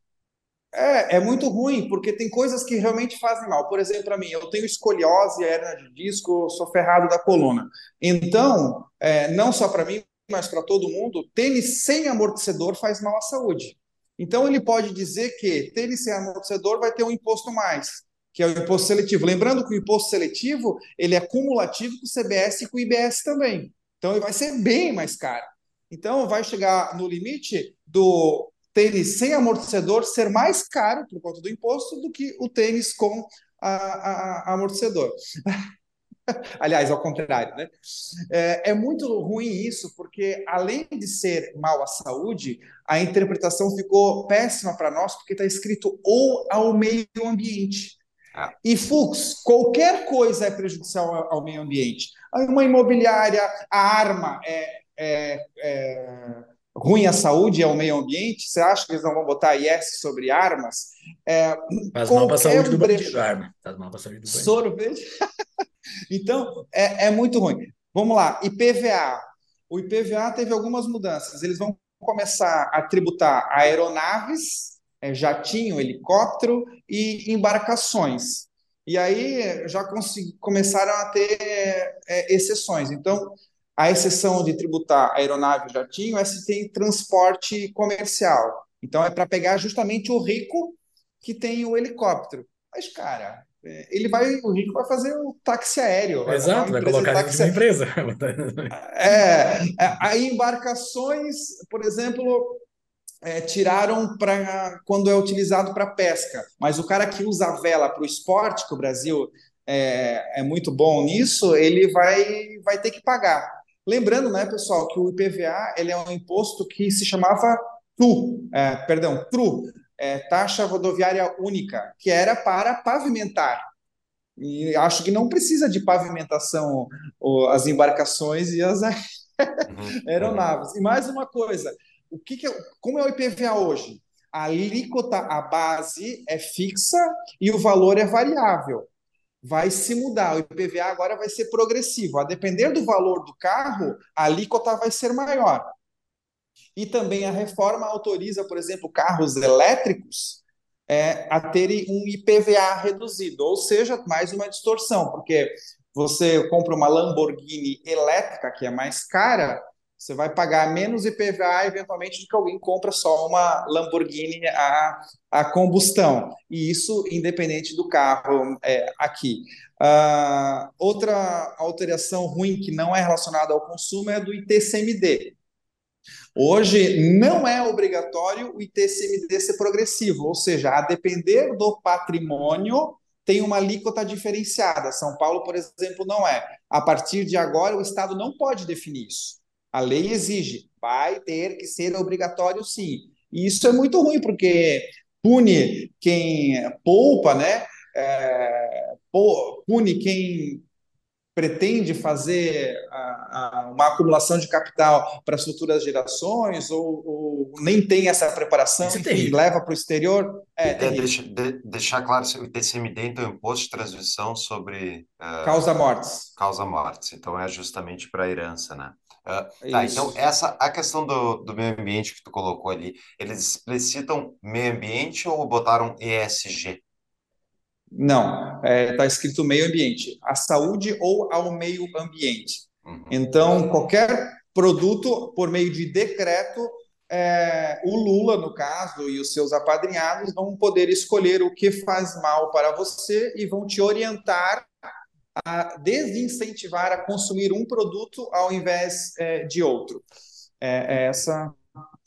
[0.73, 3.69] É, é muito ruim, porque tem coisas que realmente fazem mal.
[3.69, 7.69] Por exemplo, para mim, eu tenho escoliose, hernia de disco, sou ferrado da coluna.
[8.01, 13.17] Então, é, não só para mim, mas para todo mundo, tênis sem amortecedor faz mal
[13.17, 13.77] à saúde.
[14.19, 18.07] Então, ele pode dizer que tênis sem amortecedor vai ter um imposto mais
[18.39, 19.27] que é o imposto seletivo.
[19.27, 23.25] Lembrando que o imposto seletivo ele é cumulativo com o CBS e com o IBS
[23.25, 23.75] também.
[23.99, 25.45] Então ele vai ser bem mais caro.
[25.91, 31.49] Então vai chegar no limite do tênis sem amortecedor ser mais caro por conta do
[31.49, 33.27] imposto do que o tênis com
[33.61, 35.13] a, a, a amortecedor.
[36.61, 37.69] Aliás, ao contrário, né?
[38.31, 44.29] É, é, muito ruim isso, porque além de ser mal à saúde, a interpretação ficou
[44.29, 47.98] péssima para nós, porque está escrito ou ao meio ambiente.
[48.65, 52.11] E Fux, qualquer coisa é prejudicial ao meio ambiente.
[52.33, 56.45] Uma imobiliária, a arma é, é, é
[56.79, 58.49] ruim à saúde e ao meio ambiente?
[58.49, 60.91] Você acha que eles não vão botar IS sobre armas?
[61.27, 61.57] É,
[61.93, 63.55] Faz mal para a saúde do bandido, arma.
[63.63, 64.45] Faz mal para a saúde do bandido.
[64.45, 65.03] Sorvete.
[66.11, 67.73] então, é, é muito ruim.
[67.93, 69.21] Vamos lá, IPVA.
[69.69, 71.43] O IPVA teve algumas mudanças.
[71.43, 78.49] Eles vão começar a tributar aeronaves é, jatinho, helicóptero e embarcações.
[78.87, 79.87] E aí já
[80.41, 81.39] começaram a ter
[82.09, 82.91] é, exceções.
[82.91, 83.35] Então,
[83.77, 88.67] a exceção de tributar aeronave e jatinho, é se tem transporte comercial.
[88.83, 90.75] Então é para pegar justamente o rico
[91.21, 92.45] que tem o helicóptero.
[92.75, 96.25] Mas, cara, é, ele vai, o rico vai fazer o táxi aéreo.
[96.25, 97.87] Vai Exato, vai colocar dentro de uma empresa.
[98.95, 101.37] é, é, aí embarcações,
[101.71, 102.59] por exemplo,
[103.21, 107.89] é, tiraram para quando é utilizado para pesca, mas o cara que usa a vela
[107.89, 109.31] para o esporte, que o Brasil
[109.67, 113.47] é, é, muito bom nisso, ele vai, vai ter que pagar.
[113.87, 117.59] Lembrando, né, pessoal, que o IPVA ele é um imposto que se chamava
[117.97, 119.65] TRU, é, perdão, TRU,
[119.99, 123.61] é, taxa rodoviária única, que era para pavimentar.
[124.39, 126.87] E acho que não precisa de pavimentação
[127.51, 128.81] as embarcações e as
[129.41, 130.03] uhum.
[130.09, 130.75] aeronaves.
[130.77, 131.75] E mais uma coisa,
[132.11, 134.03] o que, que é, como é o IPVA hoje?
[134.33, 136.99] A alíquota, a base é fixa
[137.41, 138.87] e o valor é variável.
[139.43, 140.37] Vai se mudar.
[140.37, 142.19] O IPVA agora vai ser progressivo.
[142.19, 145.65] A depender do valor do carro, a alíquota vai ser maior.
[146.77, 150.43] E também a reforma autoriza, por exemplo, carros elétricos
[150.89, 155.55] é, a terem um IPVA reduzido, ou seja, mais uma distorção, porque
[155.95, 159.63] você compra uma Lamborghini elétrica, que é mais cara,
[159.99, 165.45] você vai pagar menos IPVA eventualmente do que alguém compra só uma Lamborghini a, a
[165.45, 166.33] combustão.
[166.49, 169.43] E isso independente do carro é, aqui.
[169.83, 175.37] Uh, outra alteração ruim que não é relacionada ao consumo é do ITCMD.
[176.35, 182.95] Hoje não é obrigatório o ITCMD ser progressivo, ou seja, a depender do patrimônio,
[183.25, 184.93] tem uma alíquota diferenciada.
[184.93, 186.47] São Paulo, por exemplo, não é.
[186.71, 189.38] A partir de agora, o Estado não pode definir isso.
[189.73, 193.01] A lei exige, vai ter que ser obrigatório sim.
[193.33, 194.89] E isso é muito ruim, porque
[195.23, 196.55] pune quem
[196.85, 197.67] poupa, né?
[197.95, 198.95] É,
[199.67, 200.63] pune quem
[201.39, 202.97] pretende fazer a,
[203.31, 208.89] a, uma acumulação de capital para as futuras gerações ou, ou, nem tem essa preparação
[209.07, 210.43] e leva para o exterior.
[210.57, 215.07] É, é deixa, de, deixar claro, o ITCMD então é o Imposto de Transmissão sobre...
[215.23, 216.33] Uh, causa mortes.
[216.37, 218.93] Causa mortes, então é justamente para a herança, né?
[219.29, 223.39] Uh, tá, então essa a questão do, do meio ambiente que tu colocou ali, eles
[223.41, 226.83] explicitam meio ambiente ou botaram ESG?
[227.91, 232.69] Não, está é, tá escrito meio ambiente, a saúde ou ao meio ambiente.
[232.85, 233.05] Uhum.
[233.11, 236.61] Então, qualquer produto, por meio de decreto,
[237.11, 242.21] é, o Lula, no caso, e os seus apadrinhados vão poder escolher o que faz
[242.21, 244.68] mal para você e vão te orientar
[245.45, 250.03] a desincentivar a consumir um produto ao invés é, de outro.
[250.61, 251.55] É, é essa,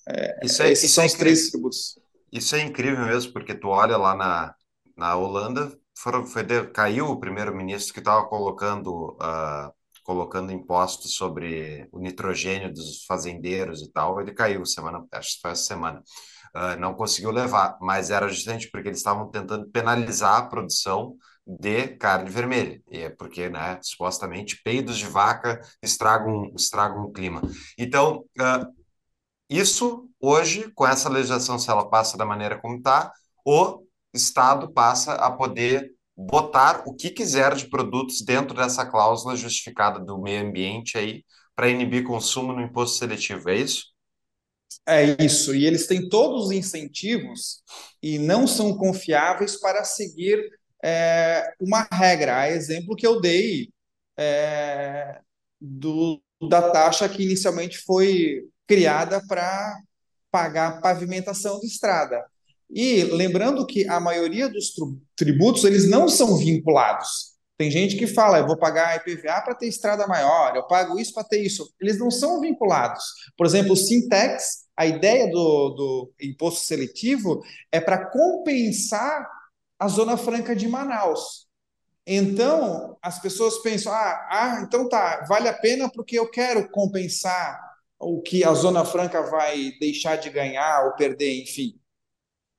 [0.08, 2.00] é, isso é, esses isso são é os três tributos.
[2.32, 4.56] Isso é incrível mesmo, porque tu olha lá na,
[4.98, 9.72] na Holanda, foram, foi caiu o primeiro-ministro que estava colocando, uh,
[10.04, 15.52] colocando impostos sobre o nitrogênio dos fazendeiros e tal, ele caiu semana, acho que foi
[15.52, 16.02] essa semana.
[16.56, 21.16] Uh, não conseguiu levar, mas era justamente porque eles estavam tentando penalizar a produção
[21.46, 27.42] de carne vermelha, e é porque, né, supostamente peidos de vaca estragam, estragam o clima.
[27.78, 28.82] Então, uh,
[29.50, 33.12] isso hoje, com essa legislação, se ela passa da maneira como está,
[33.46, 33.84] o
[34.14, 40.22] Estado passa a poder botar o que quiser de produtos dentro dessa cláusula justificada do
[40.22, 41.24] meio ambiente aí
[41.56, 43.92] para inibir consumo no imposto seletivo, é isso?
[44.86, 47.62] É isso, e eles têm todos os incentivos
[48.02, 50.40] e não são confiáveis para seguir
[50.84, 52.40] é, uma regra.
[52.40, 53.70] A exemplo que eu dei
[54.18, 55.20] é,
[55.60, 59.78] do, da taxa que inicialmente foi criada para
[60.32, 62.24] pagar pavimentação de estrada.
[62.70, 64.74] E lembrando que a maioria dos
[65.16, 67.32] tributos eles não são vinculados.
[67.58, 71.14] Tem gente que fala, eu vou pagar IPVA para ter estrada maior, eu pago isso
[71.14, 71.72] para ter isso.
[71.80, 73.04] Eles não são vinculados.
[73.38, 79.30] Por exemplo, o Sintex, a ideia do, do imposto seletivo é para compensar
[79.82, 81.48] a Zona Franca de Manaus.
[82.06, 87.60] Então, as pessoas pensam, ah, ah, então tá, vale a pena porque eu quero compensar
[88.00, 91.80] o que a Zona Franca vai deixar de ganhar ou perder, enfim.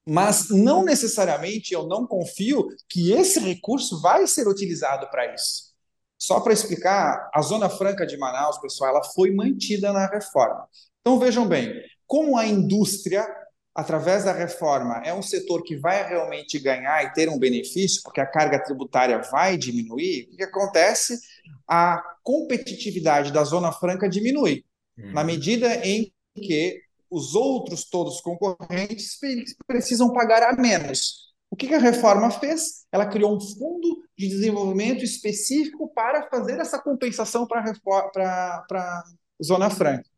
[0.05, 5.73] Mas não necessariamente eu não confio que esse recurso vai ser utilizado para isso.
[6.19, 10.69] Só para explicar, a Zona Franca de Manaus, pessoal, ela foi mantida na reforma.
[11.01, 11.73] Então vejam bem,
[12.05, 13.25] como a indústria
[13.75, 18.21] através da reforma, é um setor que vai realmente ganhar e ter um benefício, porque
[18.21, 21.19] a carga tributária vai diminuir, o que acontece?
[21.67, 24.65] A competitividade da Zona Franca diminui,
[24.99, 25.13] uhum.
[25.13, 29.19] na medida em que os outros todos concorrentes
[29.67, 31.33] precisam pagar a menos.
[31.51, 32.87] O que a reforma fez?
[32.91, 39.05] Ela criou um fundo de desenvolvimento específico para fazer essa compensação para a
[39.43, 40.12] Zona Franca.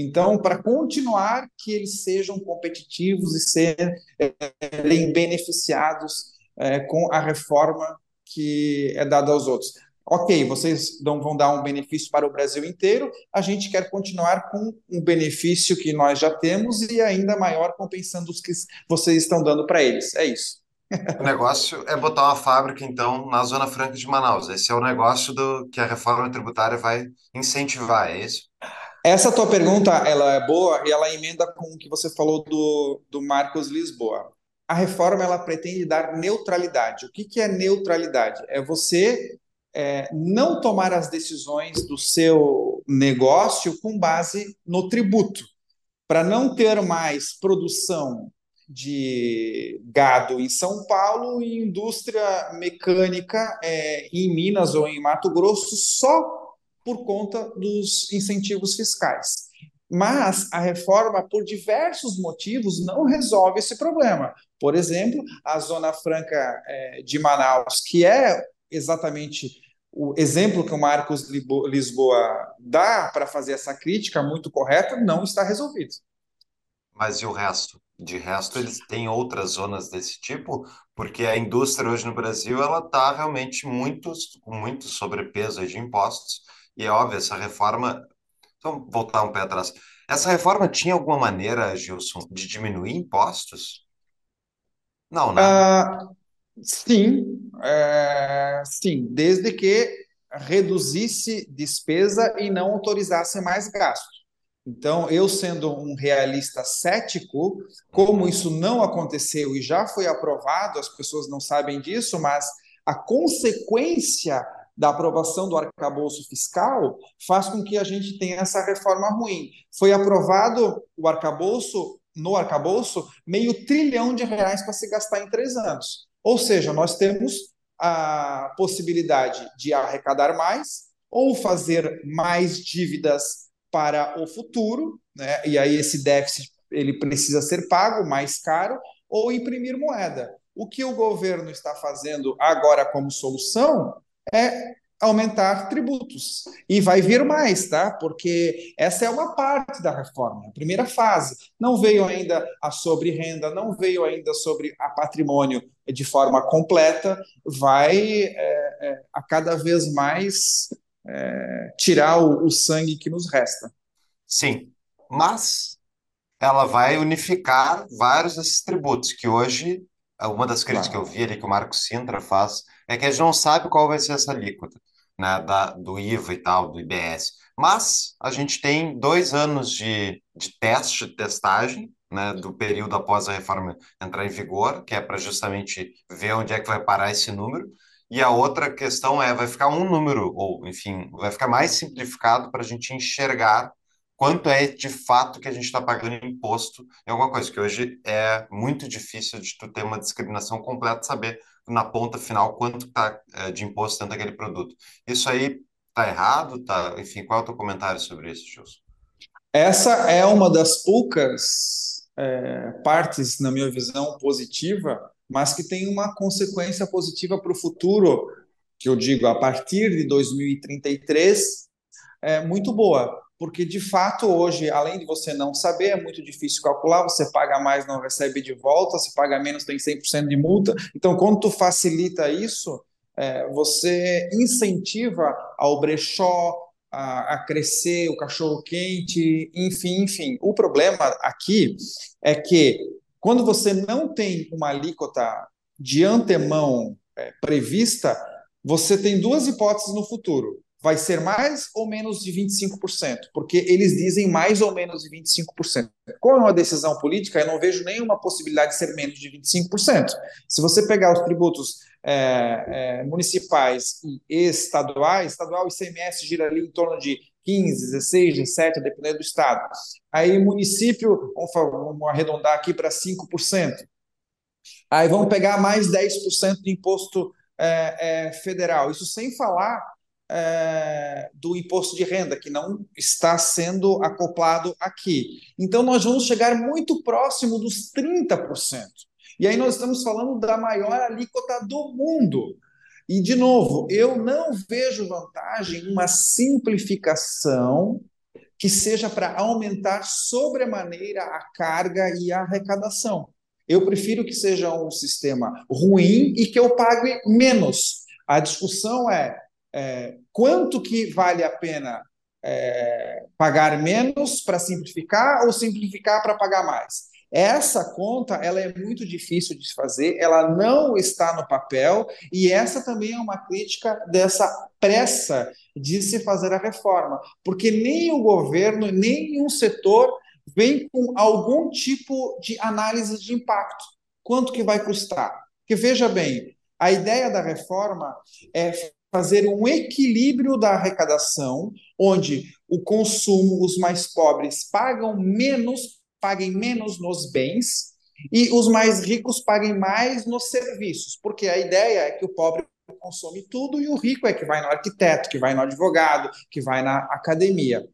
[0.00, 8.94] Então, para continuar que eles sejam competitivos e serem beneficiados é, com a reforma que
[8.96, 9.72] é dada aos outros.
[10.06, 14.50] Ok, vocês não vão dar um benefício para o Brasil inteiro, a gente quer continuar
[14.50, 18.52] com um benefício que nós já temos e ainda maior compensando os que
[18.88, 20.14] vocês estão dando para eles.
[20.14, 20.58] É isso.
[21.20, 24.48] O negócio é botar uma fábrica, então, na Zona Franca de Manaus.
[24.48, 28.42] Esse é o negócio do que a reforma tributária vai incentivar, é isso?
[29.04, 33.00] Essa tua pergunta ela é boa e ela emenda com o que você falou do,
[33.10, 34.32] do Marcos Lisboa.
[34.66, 37.06] A reforma ela pretende dar neutralidade.
[37.06, 38.42] O que, que é neutralidade?
[38.48, 39.38] É você
[39.74, 45.44] é, não tomar as decisões do seu negócio com base no tributo,
[46.06, 48.30] para não ter mais produção
[48.68, 55.74] de gado em São Paulo e indústria mecânica é, em Minas ou em Mato Grosso
[55.76, 56.47] só
[56.84, 59.48] por conta dos incentivos fiscais.
[59.90, 64.34] Mas a reforma, por diversos motivos, não resolve esse problema.
[64.60, 68.38] Por exemplo, a Zona Franca é, de Manaus, que é
[68.70, 69.48] exatamente
[69.90, 75.42] o exemplo que o Marcos Lisboa dá para fazer essa crítica muito correta, não está
[75.42, 75.94] resolvido.
[76.94, 77.80] Mas e o resto?
[77.98, 80.64] De resto, eles têm outras zonas desse tipo,
[80.94, 86.42] porque a indústria hoje no Brasil ela está realmente muito, com muito sobrepeso de impostos,
[86.78, 88.06] e é óbvio, essa reforma.
[88.62, 89.74] Vamos voltar um pé atrás.
[90.08, 93.84] Essa reforma tinha alguma maneira, Gilson, de diminuir impostos?
[95.10, 95.42] Não, né?
[95.42, 96.16] Uh,
[96.62, 104.18] sim, é, sim, desde que reduzisse despesa e não autorizasse mais gasto.
[104.66, 107.56] Então, eu sendo um realista cético,
[107.90, 112.46] como isso não aconteceu e já foi aprovado, as pessoas não sabem disso, mas
[112.84, 114.46] a consequência
[114.78, 119.50] da aprovação do arcabouço fiscal faz com que a gente tenha essa reforma ruim.
[119.76, 125.56] Foi aprovado o arcabouço, no arcabouço, meio trilhão de reais para se gastar em três
[125.56, 126.06] anos.
[126.22, 127.34] Ou seja, nós temos
[127.76, 135.44] a possibilidade de arrecadar mais ou fazer mais dívidas para o futuro, né?
[135.44, 140.30] e aí esse déficit ele precisa ser pago mais caro, ou imprimir moeda.
[140.54, 143.94] O que o governo está fazendo agora como solução
[144.32, 146.44] é aumentar tributos.
[146.68, 147.92] E vai vir mais, tá?
[147.92, 151.36] Porque essa é uma parte da reforma, a primeira fase.
[151.58, 157.20] Não veio ainda a sobre renda, não veio ainda sobre a patrimônio de forma completa,
[157.44, 158.34] vai é,
[158.80, 160.68] é, a cada vez mais
[161.06, 163.72] é, tirar o, o sangue que nos resta.
[164.26, 164.70] Sim,
[165.10, 165.78] mas
[166.40, 169.82] ela vai unificar vários desses tributos, que hoje,
[170.20, 171.04] uma das críticas claro.
[171.04, 173.68] que eu vi ali que o Marco Sintra faz, é que a gente não sabe
[173.68, 174.80] qual vai ser essa alíquota,
[175.18, 177.32] né, da, do IVA e tal, do IBS.
[177.56, 183.32] Mas a gente tem dois anos de, de teste, testagem, né, do período após a
[183.32, 187.30] reforma entrar em vigor, que é para justamente ver onde é que vai parar esse
[187.30, 187.66] número.
[188.10, 192.50] E a outra questão é, vai ficar um número, ou enfim, vai ficar mais simplificado
[192.50, 193.70] para a gente enxergar
[194.16, 198.00] quanto é de fato que a gente está pagando imposto em alguma coisa, que hoje
[198.04, 201.38] é muito difícil de tu ter uma discriminação completa, saber
[201.68, 204.74] na ponta final quanto está é, de imposto dentro daquele produto.
[205.06, 206.64] Isso aí está errado?
[206.64, 206.94] Tá?
[206.98, 208.78] Enfim, qual é o teu comentário sobre isso, Gilson?
[209.52, 216.14] Essa é uma das poucas é, partes, na minha visão, positiva mas que tem uma
[216.14, 218.26] consequência positiva para o futuro,
[218.78, 221.68] que eu digo, a partir de 2033,
[222.22, 223.20] é muito boa.
[223.38, 227.60] Porque, de fato, hoje, além de você não saber, é muito difícil calcular, você paga
[227.60, 230.74] mais, não recebe de volta, se paga menos, tem 100% de multa.
[230.94, 232.82] Então, quando tu facilita isso,
[233.16, 236.56] é, você incentiva ao brechó
[236.90, 240.36] a, a crescer, o cachorro-quente, enfim, enfim.
[240.40, 241.76] O problema aqui
[242.22, 242.78] é que
[243.20, 245.46] quando você não tem uma alíquota
[245.78, 248.16] de antemão é, prevista,
[248.64, 250.60] você tem duas hipóteses no futuro.
[250.80, 255.90] Vai ser mais ou menos de 25%, porque eles dizem mais ou menos de 25%.
[256.20, 260.06] Com uma decisão política, eu não vejo nenhuma possibilidade de ser menos de 25%.
[260.48, 266.60] Se você pegar os tributos é, é, municipais e estaduais, estadual e ICMS gira ali
[266.60, 269.68] em torno de 15, 16, 17, dependendo do estado.
[270.12, 273.74] Aí município, vamos, vamos arredondar aqui para 5%.
[274.90, 278.90] Aí vamos pegar mais 10% de imposto é, é, federal.
[278.90, 279.82] Isso sem falar
[280.30, 285.40] é, do imposto de renda, que não está sendo acoplado aqui.
[285.58, 288.86] Então, nós vamos chegar muito próximo dos 30%.
[289.40, 292.56] E aí nós estamos falando da maior alíquota do mundo.
[293.08, 298.00] E, de novo, eu não vejo vantagem em uma simplificação
[298.58, 303.28] que seja para aumentar sobremaneira a carga e a arrecadação.
[303.68, 308.04] Eu prefiro que seja um sistema ruim e que eu pague menos.
[308.26, 309.38] A discussão é,
[309.72, 312.02] é quanto que vale a pena
[312.44, 317.08] é, pagar menos para simplificar ou simplificar para pagar mais.
[317.30, 322.82] Essa conta ela é muito difícil de fazer, ela não está no papel e essa
[322.82, 324.48] também é uma crítica dessa
[324.80, 330.10] pressa de se fazer a reforma, porque nem o governo, nem um setor
[330.56, 333.84] vem com algum tipo de análise de impacto.
[334.22, 335.38] Quanto que vai custar?
[335.60, 338.16] Porque veja bem, a ideia da reforma
[338.54, 338.72] é
[339.10, 347.00] fazer um equilíbrio da arrecadação, onde o consumo, os mais pobres pagam menos paguem menos
[347.00, 347.94] nos bens
[348.32, 352.66] e os mais ricos paguem mais nos serviços, porque a ideia é que o pobre
[352.98, 356.60] consome tudo e o rico é que vai no arquiteto, que vai no advogado, que
[356.60, 357.86] vai na academia.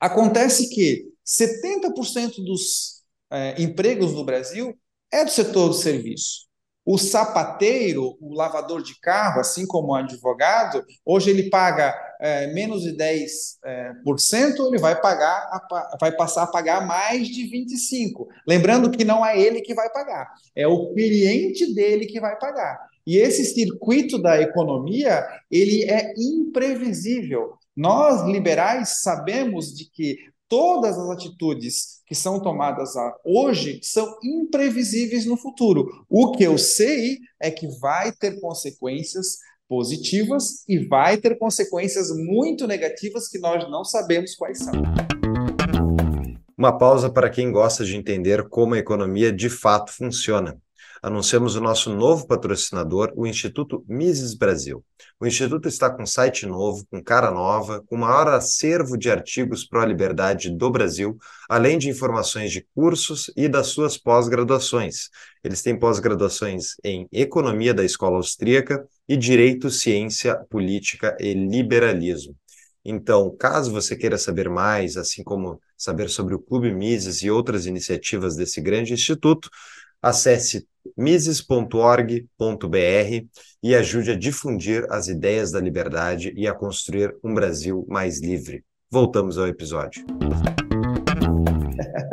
[0.00, 4.76] Acontece que 70% dos é, empregos no Brasil
[5.12, 6.46] é do setor do serviço.
[6.86, 12.82] O sapateiro, o lavador de carro, assim como o advogado, hoje ele paga é, menos
[12.82, 13.26] de 10%,
[13.64, 15.66] é, por cento, ele vai pagar,
[16.00, 18.28] vai passar a pagar mais de 25%.
[18.46, 22.78] Lembrando que não é ele que vai pagar, é o cliente dele que vai pagar.
[23.04, 27.54] E esse circuito da economia, ele é imprevisível.
[27.76, 30.18] Nós, liberais, sabemos de que
[30.48, 32.94] todas as atitudes que são tomadas
[33.24, 36.04] hoje são imprevisíveis no futuro.
[36.08, 39.38] O que eu sei é que vai ter consequências
[39.68, 44.72] positivas e vai ter consequências muito negativas que nós não sabemos quais são.
[46.56, 50.56] Uma pausa para quem gosta de entender como a economia de fato funciona
[51.02, 54.84] anunciamos o nosso novo patrocinador, o Instituto Mises Brasil.
[55.20, 60.50] O Instituto está com site novo, com cara nova, com maior acervo de artigos pró-liberdade
[60.50, 61.16] do Brasil,
[61.48, 65.08] além de informações de cursos e das suas pós-graduações.
[65.42, 72.36] Eles têm pós-graduações em Economia da Escola Austríaca e Direito, Ciência, Política e Liberalismo.
[72.88, 77.66] Então, caso você queira saber mais, assim como saber sobre o Clube Mises e outras
[77.66, 79.50] iniciativas desse grande instituto,
[80.02, 80.66] acesse
[80.96, 82.26] mises.org.br
[83.62, 88.64] e ajude a difundir as ideias da liberdade e a construir um Brasil mais livre.
[88.90, 90.04] Voltamos ao episódio.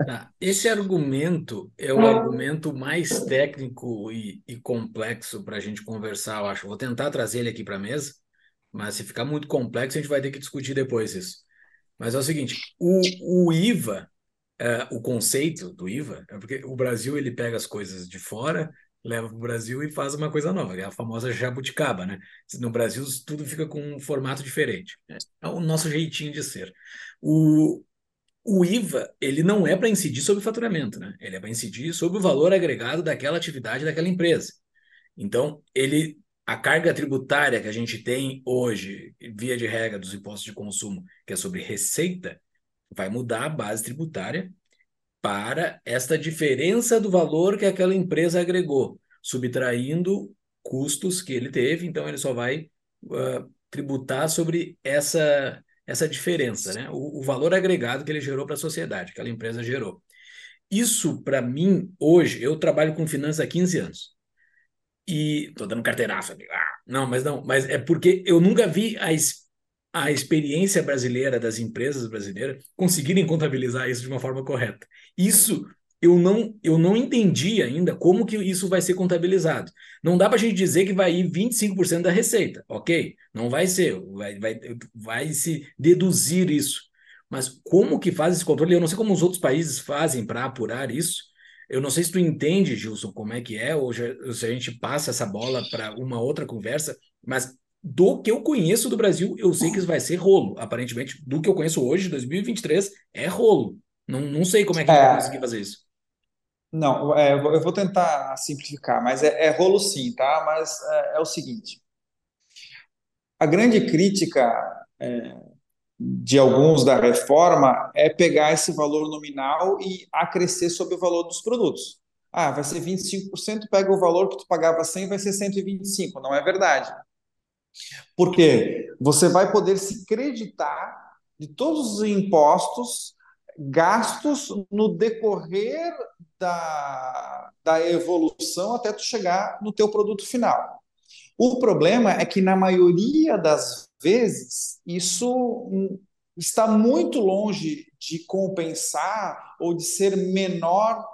[0.06, 0.30] Tá.
[0.40, 6.48] Esse argumento é o argumento mais técnico e, e complexo para a gente conversar, eu
[6.48, 6.68] acho.
[6.68, 8.14] Vou tentar trazer ele aqui para a mesa,
[8.72, 11.38] mas se ficar muito complexo, a gente vai ter que discutir depois isso.
[11.98, 13.02] Mas é o seguinte: o,
[13.48, 14.10] o IVA
[14.60, 18.72] é, o conceito do IVA é porque o Brasil ele pega as coisas de fora,
[19.04, 22.20] leva para o Brasil e faz uma coisa nova, é a famosa jabuticaba, né?
[22.60, 24.98] No Brasil tudo fica com um formato diferente.
[25.10, 25.18] Né?
[25.42, 26.74] É o nosso jeitinho de ser.
[27.22, 27.84] O,
[28.44, 31.14] o IVA ele não é para incidir sobre o faturamento, né?
[31.20, 34.54] Ele é para incidir sobre o valor agregado daquela atividade daquela empresa.
[35.18, 40.44] Então, ele a carga tributária que a gente tem hoje, via de regra dos impostos
[40.44, 42.40] de consumo, que é sobre receita,
[42.96, 44.52] vai mudar a base tributária
[45.22, 52.08] para esta diferença do valor que aquela empresa agregou, subtraindo custos que ele teve, então
[52.08, 52.70] ele só vai
[53.04, 56.90] uh, tributar sobre essa, essa diferença, né?
[56.90, 60.02] O, o valor agregado que ele gerou para a sociedade, que aquela empresa gerou.
[60.70, 64.14] Isso, para mim, hoje, eu trabalho com finanças há 15 anos.
[65.08, 66.34] E estou dando carteiraço.
[66.34, 69.12] Ah, não, mas não, mas é porque eu nunca vi a
[69.94, 74.88] a experiência brasileira das empresas brasileiras conseguirem contabilizar isso de uma forma correta.
[75.16, 75.66] Isso
[76.02, 79.72] eu não, eu não entendi ainda como que isso vai ser contabilizado.
[80.04, 83.16] Não dá para a gente dizer que vai ir 25% da receita, ok?
[83.34, 84.60] Não vai ser, vai, vai,
[84.94, 86.82] vai se deduzir isso.
[87.30, 88.74] Mas como que faz esse controle?
[88.74, 91.24] Eu não sei como os outros países fazem para apurar isso.
[91.70, 94.78] Eu não sei se tu entende, Gilson, como é que é, ou se a gente
[94.80, 99.54] passa essa bola para uma outra conversa, mas do que eu conheço do Brasil, eu
[99.54, 100.56] sei que isso vai ser rolo.
[100.58, 103.78] Aparentemente, do que eu conheço hoje, 2023, é rolo.
[104.08, 105.80] Não, não sei como é que é, vai conseguir fazer isso.
[106.72, 110.44] Não, é, eu vou tentar simplificar, mas é, é rolo sim, tá?
[110.46, 111.82] Mas é, é, o seguinte:
[113.40, 115.36] a grande crítica é,
[116.00, 121.42] de alguns da reforma é pegar esse valor nominal e acrescer sobre o valor dos
[121.42, 122.00] produtos.
[122.32, 126.20] Ah, vai ser 25%, pega o valor que tu pagava 100, vai ser 125.
[126.20, 126.92] Não é verdade.
[128.16, 131.02] Porque você vai poder se creditar
[131.40, 133.16] de todos os impostos
[133.58, 135.94] gastos no decorrer
[136.40, 140.82] da, da evolução até tu chegar no teu produto final.
[141.38, 145.70] O problema é que na maioria das vezes isso
[146.38, 151.06] está muito longe de compensar ou de ser menor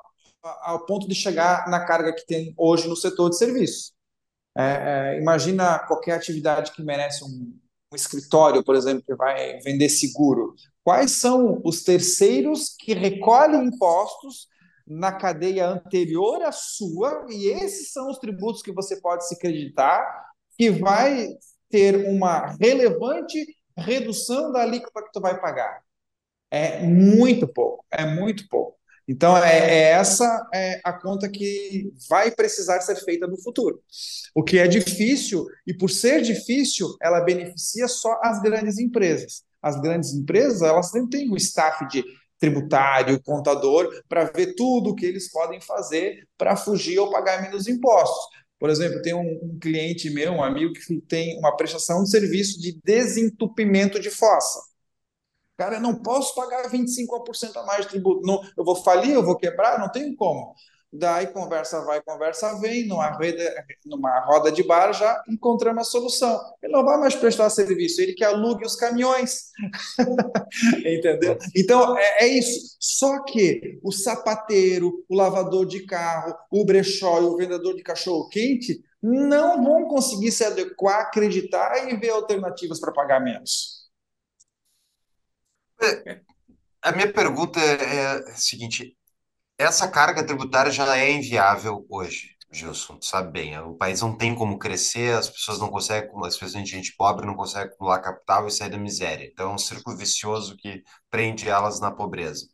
[0.42, 3.94] ao ponto de chegar na carga que tem hoje no setor de serviços.
[4.58, 7.58] É, é, imagina qualquer atividade que merece um,
[7.92, 10.56] um escritório, por exemplo, que vai vender seguro.
[10.84, 14.48] Quais são os terceiros que recolhem impostos
[14.88, 20.30] na cadeia anterior à sua, e esses são os tributos que você pode se acreditar
[20.58, 21.28] que vai
[21.70, 23.46] ter uma relevante
[23.78, 25.84] redução da alíquota que tu vai pagar.
[26.50, 28.79] É muito pouco, é muito pouco.
[29.12, 33.82] Então, é, é essa é a conta que vai precisar ser feita no futuro.
[34.36, 39.42] O que é difícil, e por ser difícil, ela beneficia só as grandes empresas.
[39.64, 42.06] As grandes empresas, elas não têm o staff de
[42.40, 47.68] tributário, contador, para ver tudo o que eles podem fazer para fugir ou pagar menos
[47.68, 48.24] impostos.
[48.60, 52.62] Por exemplo, tem um, um, cliente meu, um amigo, que tem uma prestação de serviço
[52.62, 54.69] de desentupimento de fossa.
[55.60, 58.26] Cara, eu não posso pagar 25% a mais de tributo.
[58.26, 60.56] Não, eu vou falir, eu vou quebrar, não tenho como.
[60.92, 63.12] Daí conversa vai, conversa vem, numa,
[63.86, 66.40] numa roda de bar já encontramos a solução.
[66.64, 69.50] Ele não vai mais prestar serviço, ele que alugue os caminhões.
[70.80, 71.38] Entendeu?
[71.54, 72.78] Então é, é, isso.
[72.80, 78.30] Só que o sapateiro, o lavador de carro, o brechó e o vendedor de cachorro
[78.30, 83.79] quente não vão conseguir se adequar, acreditar e ver alternativas para pagar menos.
[86.82, 88.96] A minha pergunta é, é a seguinte:
[89.58, 93.58] essa carga tributária já é inviável hoje, Gilson, tu sabe bem.
[93.60, 97.70] O país não tem como crescer, as pessoas não conseguem, especialmente gente pobre, não consegue
[97.70, 99.26] acumular capital e sair da miséria.
[99.32, 102.48] Então é um círculo vicioso que prende elas na pobreza.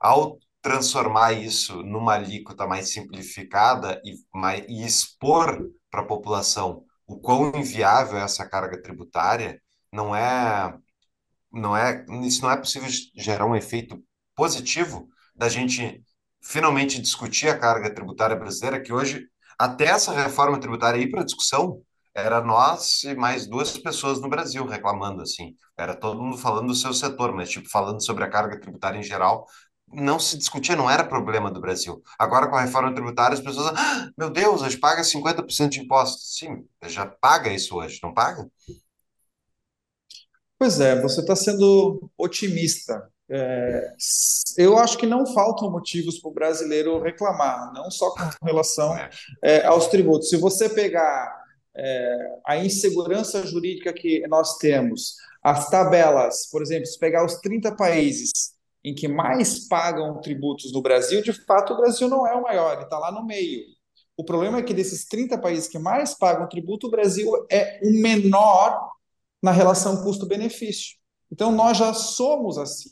[0.00, 5.58] Ao transformar isso numa alíquota mais simplificada e, mais, e expor
[5.90, 9.60] para a população o quão inviável é essa carga tributária,
[9.92, 10.72] não é
[11.52, 14.02] não é, isso não é possível gerar um efeito
[14.34, 16.02] positivo da gente
[16.42, 19.26] finalmente discutir a carga tributária brasileira, que hoje,
[19.58, 21.82] até essa reforma tributária ir para discussão,
[22.14, 25.54] era nós e mais duas pessoas no Brasil reclamando, assim.
[25.76, 29.02] Era todo mundo falando do seu setor, mas, tipo, falando sobre a carga tributária em
[29.02, 29.46] geral,
[29.92, 32.02] não se discutia, não era problema do Brasil.
[32.18, 36.36] Agora, com a reforma tributária, as pessoas, ah, meu Deus, gente paga 50% de impostos.
[36.38, 38.48] Sim, já paga isso hoje, não paga?
[40.60, 43.10] Pois é, você está sendo otimista.
[43.30, 43.94] É,
[44.58, 48.94] eu acho que não faltam motivos para o brasileiro reclamar, não só com relação
[49.42, 50.28] é, aos tributos.
[50.28, 51.34] Se você pegar
[51.74, 57.74] é, a insegurança jurídica que nós temos, as tabelas, por exemplo, se pegar os 30
[57.74, 58.30] países
[58.84, 62.74] em que mais pagam tributos no Brasil, de fato o Brasil não é o maior,
[62.74, 63.62] ele está lá no meio.
[64.14, 68.02] O problema é que desses 30 países que mais pagam tributo, o Brasil é o
[68.02, 68.90] menor
[69.42, 70.96] na relação custo-benefício.
[71.30, 72.90] Então, nós já somos assim.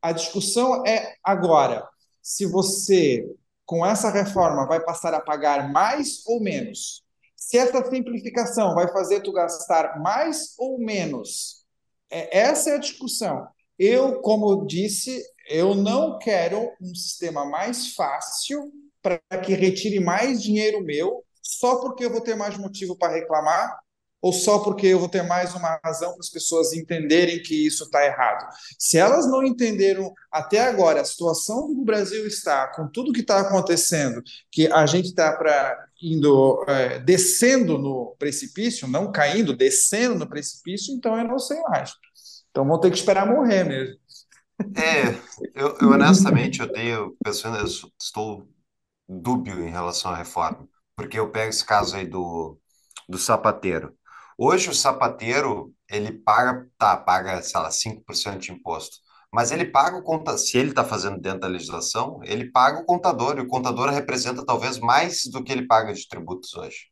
[0.00, 1.88] A discussão é agora
[2.22, 3.28] se você,
[3.66, 7.02] com essa reforma, vai passar a pagar mais ou menos.
[7.36, 11.64] Se essa simplificação vai fazer tu gastar mais ou menos.
[12.08, 13.46] É, essa é a discussão.
[13.78, 18.70] Eu, como disse, eu não quero um sistema mais fácil
[19.02, 23.76] para que retire mais dinheiro meu só porque eu vou ter mais motivo para reclamar
[24.22, 27.82] ou só porque eu vou ter mais uma razão para as pessoas entenderem que isso
[27.82, 28.48] está errado?
[28.78, 33.20] Se elas não entenderam até agora a situação que o Brasil está, com tudo que
[33.20, 40.14] está acontecendo, que a gente está para indo é, descendo no precipício, não caindo, descendo
[40.14, 41.92] no precipício, então eu não sei mais.
[42.50, 43.96] Então vão ter que esperar morrer mesmo.
[44.76, 45.18] É,
[45.54, 47.66] eu, eu honestamente eu tenho pensando, eu
[48.00, 48.48] estou
[49.08, 52.56] dúbio em relação à reforma, porque eu pego esse caso aí do,
[53.08, 53.96] do sapateiro.
[54.38, 58.96] Hoje o sapateiro, ele paga, tá, paga, sei lá, 5% de imposto.
[59.32, 62.84] Mas ele paga o conta, se ele está fazendo dentro da legislação, ele paga o
[62.84, 66.90] contador, e o contador representa talvez mais do que ele paga de tributos hoje.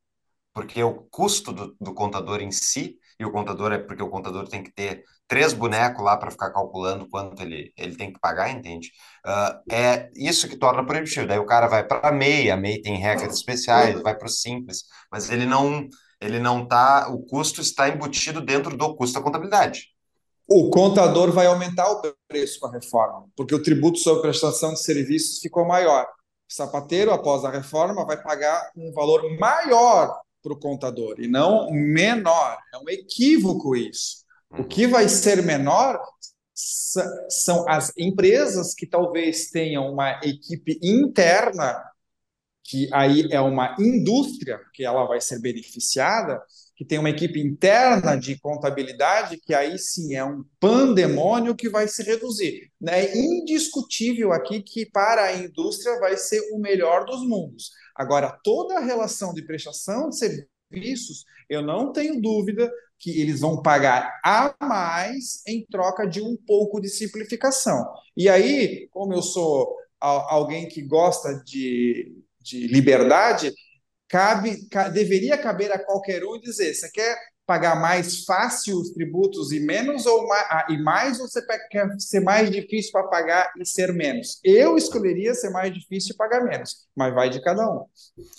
[0.54, 4.48] Porque o custo do, do contador em si, e o contador é porque o contador
[4.48, 8.50] tem que ter três bonecos lá para ficar calculando quanto ele, ele tem que pagar,
[8.50, 8.90] entende?
[9.24, 11.26] Uh, é isso que torna proibitivo.
[11.26, 14.30] Daí o cara vai para a MEI, a MEI tem regras especiais, vai para o
[14.30, 15.86] simples, mas ele não
[16.20, 19.88] ele não tá, o custo está embutido dentro do custo da contabilidade.
[20.46, 24.82] O contador vai aumentar o preço com a reforma, porque o tributo sobre prestação de
[24.82, 26.04] serviços ficou maior.
[26.04, 31.70] O sapateiro, após a reforma, vai pagar um valor maior para o contador e não
[31.70, 32.58] menor.
[32.74, 34.24] É um equívoco isso.
[34.58, 36.00] O que vai ser menor
[36.52, 41.80] são as empresas que talvez tenham uma equipe interna,
[42.62, 46.40] que aí é uma indústria, que ela vai ser beneficiada,
[46.76, 51.86] que tem uma equipe interna de contabilidade, que aí sim é um pandemônio que vai
[51.86, 52.70] se reduzir.
[52.86, 57.70] É indiscutível aqui que para a indústria vai ser o melhor dos mundos.
[57.94, 63.60] Agora, toda a relação de prestação de serviços, eu não tenho dúvida que eles vão
[63.60, 67.84] pagar a mais em troca de um pouco de simplificação.
[68.16, 73.52] E aí, como eu sou alguém que gosta de, de liberdade,
[74.08, 77.16] cabe, deveria caber a qualquer um dizer: você quer
[77.50, 81.88] pagar mais fácil os tributos e menos ou mais, ah, e mais ou você quer
[81.98, 84.38] ser mais difícil para pagar e ser menos?
[84.44, 87.86] Eu escolheria ser mais difícil e pagar menos, mas vai de cada um.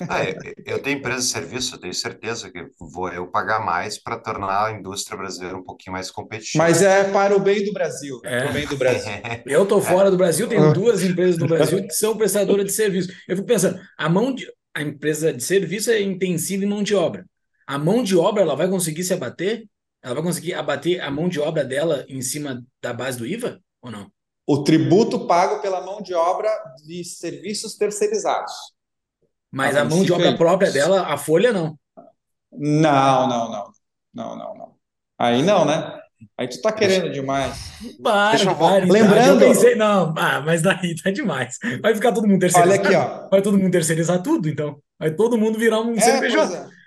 [0.08, 0.22] Ah,
[0.66, 4.68] eu tenho empresa de serviço, eu tenho certeza que vou eu pagar mais para tornar
[4.68, 6.64] a indústria brasileira um pouquinho mais competitiva.
[6.64, 8.18] Mas é para o bem do Brasil.
[8.24, 8.44] É.
[8.44, 9.12] Para o bem do Brasil.
[9.46, 13.10] eu estou fora do Brasil, tenho duas empresas no Brasil que são prestadoras de serviço.
[13.28, 16.96] Eu fico pensando, a mão de a empresa de serviço é intensiva em mão de
[16.96, 17.26] obra
[17.72, 19.66] a mão de obra ela vai conseguir se abater?
[20.04, 23.62] Ela vai conseguir abater a mão de obra dela em cima da base do IVA
[23.82, 24.12] ou não?
[24.46, 26.50] O tributo pago pela mão de obra
[26.86, 28.52] de serviços terceirizados.
[29.50, 31.80] Mas a, a mão de obra própria dela, a folha não.
[32.52, 33.72] Não, não, não.
[34.14, 34.76] Não, não, não.
[35.18, 35.98] Aí não, né?
[36.38, 37.72] Aí tu tá querendo demais.
[38.04, 39.44] Para, Deixa eu para, Lembrando.
[39.44, 41.58] Eu pensei, não, ah, mas daí tá demais.
[41.82, 42.82] Vai ficar todo mundo terceirizado.
[42.82, 43.30] Olha aqui, ó.
[43.30, 44.78] Vai todo mundo terceirizar tudo, então.
[45.00, 46.81] Vai todo mundo virar um é, CNPJ.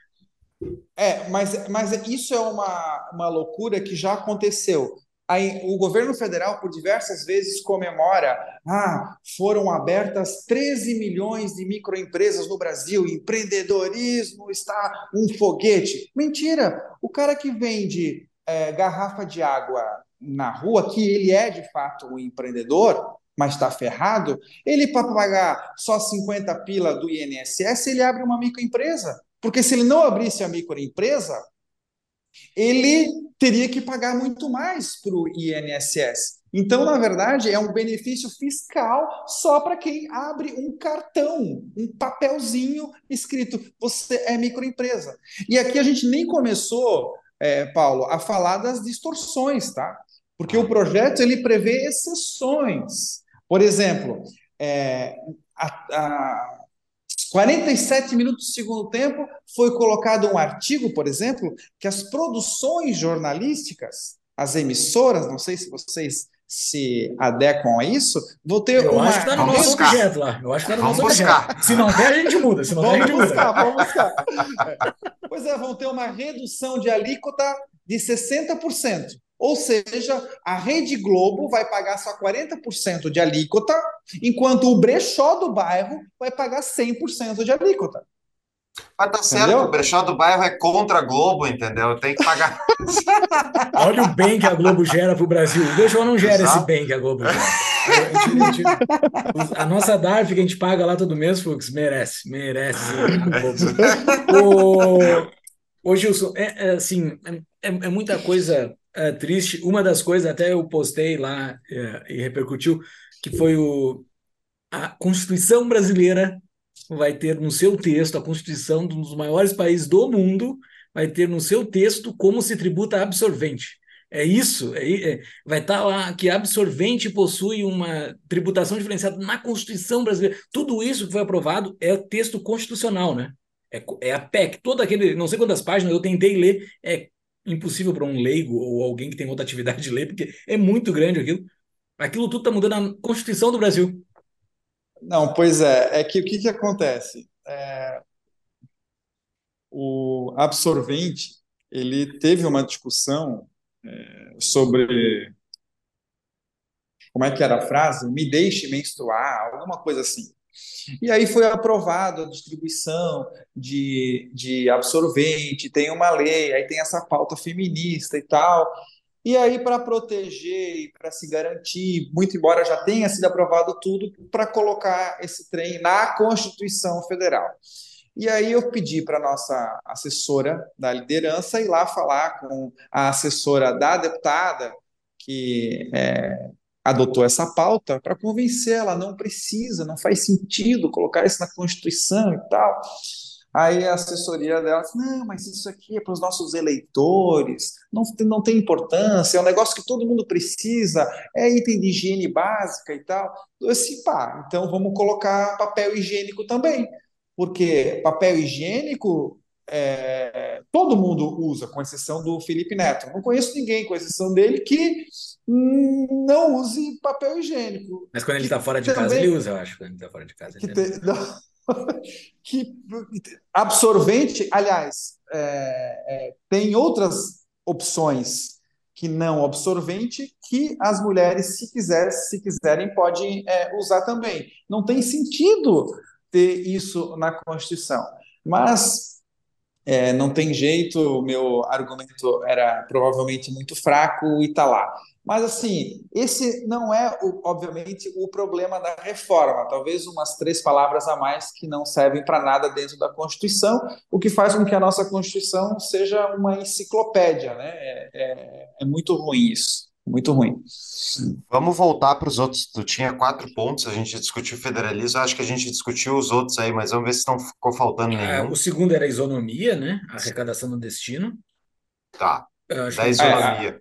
[0.96, 4.96] É, mas, mas isso é uma, uma loucura que já aconteceu.
[5.26, 12.46] Aí, o governo federal, por diversas vezes, comemora: ah, foram abertas 13 milhões de microempresas
[12.48, 16.10] no Brasil, empreendedorismo está um foguete.
[16.14, 16.80] Mentira!
[17.00, 19.82] O cara que vende é, garrafa de água
[20.20, 25.72] na rua, que ele é de fato um empreendedor, mas está ferrado, ele para pagar
[25.76, 29.20] só 50 pila do INSS, ele abre uma microempresa.
[29.44, 31.38] Porque se ele não abrisse a microempresa,
[32.56, 36.40] ele teria que pagar muito mais para o INSS.
[36.50, 42.90] Então, na verdade, é um benefício fiscal só para quem abre um cartão, um papelzinho
[43.10, 45.14] escrito: você é microempresa.
[45.46, 49.94] E aqui a gente nem começou, é, Paulo, a falar das distorções, tá?
[50.38, 53.22] Porque o projeto ele prevê exceções.
[53.46, 54.22] Por exemplo,
[54.58, 55.14] é,
[55.54, 56.63] a, a
[57.34, 59.26] 47 minutos do segundo tempo,
[59.56, 65.68] foi colocado um artigo, por exemplo, que as produções jornalísticas, as emissoras, não sei se
[65.68, 69.08] vocês se adequam a isso, vou ter Eu uma...
[69.08, 69.88] acho que está no nosso buscar.
[69.88, 70.40] objeto lá.
[70.44, 71.44] Eu acho que está no nosso buscar.
[71.46, 71.64] objeto.
[71.66, 72.62] Se não der, a gente muda.
[72.62, 73.64] Se não vamos der, a gente buscar, muda.
[73.64, 74.14] Vamos buscar.
[74.68, 74.76] É.
[75.28, 77.52] Pois é, vão ter uma redução de alíquota
[77.84, 79.06] de 60%.
[79.38, 83.74] Ou seja, a Rede Globo vai pagar só 40% de alíquota,
[84.22, 88.04] enquanto o brechó do bairro vai pagar 100% de alíquota.
[88.98, 89.60] Mas tá certo, entendeu?
[89.60, 91.98] o brechó do bairro é contra a Globo, entendeu?
[91.98, 92.58] Tem que pagar.
[93.74, 95.62] Olha o bem que a Globo gera para o Brasil.
[95.62, 96.58] O brechó não gera Exato.
[96.58, 97.38] esse bem que a Globo gera.
[97.38, 98.62] A, gente,
[99.56, 102.80] a nossa DARF que a gente paga lá todo mês, Fux, merece, merece.
[104.42, 104.98] o,
[105.82, 107.18] ô Gilson, é, é assim,
[107.62, 109.60] é, é muita coisa é, triste.
[109.62, 112.80] Uma das coisas, até eu postei lá é, e repercutiu,
[113.22, 114.04] que foi o,
[114.70, 116.40] a Constituição brasileira
[116.88, 120.58] vai ter no seu texto, a Constituição de um dos maiores países do mundo,
[120.92, 123.78] vai ter no seu texto como se tributa absorvente.
[124.10, 129.38] É isso, é, é, vai estar tá lá que absorvente possui uma tributação diferenciada na
[129.38, 130.38] Constituição brasileira.
[130.52, 133.32] Tudo isso que foi aprovado é texto constitucional, né?
[133.72, 137.08] É, é a PEC, todo aquele, não sei quantas páginas, eu tentei ler, é
[137.46, 140.92] impossível para um leigo ou alguém que tem outra atividade de ler, porque é muito
[140.92, 141.44] grande aquilo.
[141.98, 144.04] Aquilo tudo está mudando a Constituição do Brasil.
[145.00, 146.00] Não, pois é.
[146.00, 147.28] É que o que, que acontece?
[147.46, 148.02] É,
[149.70, 151.36] o absorvente
[151.70, 153.48] ele teve uma discussão
[153.84, 155.34] é, sobre
[157.12, 158.10] como é que era a frase?
[158.10, 160.34] Me deixe menstruar, alguma coisa assim.
[161.00, 167.00] E aí foi aprovado a distribuição de, de absorvente, tem uma lei, aí tem essa
[167.00, 168.70] pauta feminista e tal.
[169.24, 174.12] E aí, para proteger e para se garantir, muito embora já tenha sido aprovado tudo,
[174.30, 177.48] para colocar esse trem na Constituição Federal.
[178.16, 183.08] E aí eu pedi para a nossa assessora da liderança ir lá falar com a
[183.08, 184.72] assessora da deputada,
[185.18, 186.50] que é,
[186.84, 192.34] adotou essa pauta para convencer ela, não precisa, não faz sentido colocar isso na Constituição
[192.34, 192.80] e tal.
[193.54, 198.02] Aí a assessoria dela disse, não, mas isso aqui é para os nossos eleitores, não,
[198.22, 202.92] não tem importância, é um negócio que todo mundo precisa, é item de higiene básica
[202.92, 203.32] e tal.
[203.60, 206.88] Eu disse, pá, então vamos colocar papel higiênico também,
[207.36, 213.10] porque papel higiênico é, todo mundo usa, com exceção do Felipe Neto.
[213.12, 215.06] Não conheço ninguém, com exceção dele, que
[215.46, 218.08] não use papel higiênico.
[218.12, 219.78] Mas quando ele está fora de também, casa, ele usa, eu acho.
[219.78, 220.58] Quando ele está fora de casa.
[220.58, 220.84] Que, tem,
[222.42, 222.74] que
[223.52, 228.54] absorvente, aliás, é, é, tem outras opções
[228.94, 234.48] que não absorvente que as mulheres, se, quiser, se quiserem, podem é, usar também.
[234.68, 235.90] Não tem sentido
[236.30, 238.04] ter isso na Constituição.
[238.44, 239.13] Mas
[239.86, 244.92] é, não tem jeito, o meu argumento era provavelmente muito fraco e está lá.
[245.24, 249.66] Mas, assim, esse não é, obviamente, o problema da reforma.
[249.68, 253.80] Talvez umas três palavras a mais que não servem para nada dentro da Constituição,
[254.10, 257.54] o que faz com que a nossa Constituição seja uma enciclopédia.
[257.54, 257.70] Né?
[257.70, 259.93] É, é, é muito ruim isso.
[260.06, 260.62] Muito ruim.
[261.50, 262.66] Vamos voltar para os outros.
[262.66, 266.58] Tu tinha quatro pontos, a gente discutiu federalismo, acho que a gente discutiu os outros
[266.58, 268.52] aí, mas vamos ver se não ficou faltando é, nenhum.
[268.52, 270.00] o segundo era a isonomia, né?
[270.10, 271.32] A arrecadação do destino.
[272.12, 272.46] Tá.
[272.68, 273.80] Da isonomia.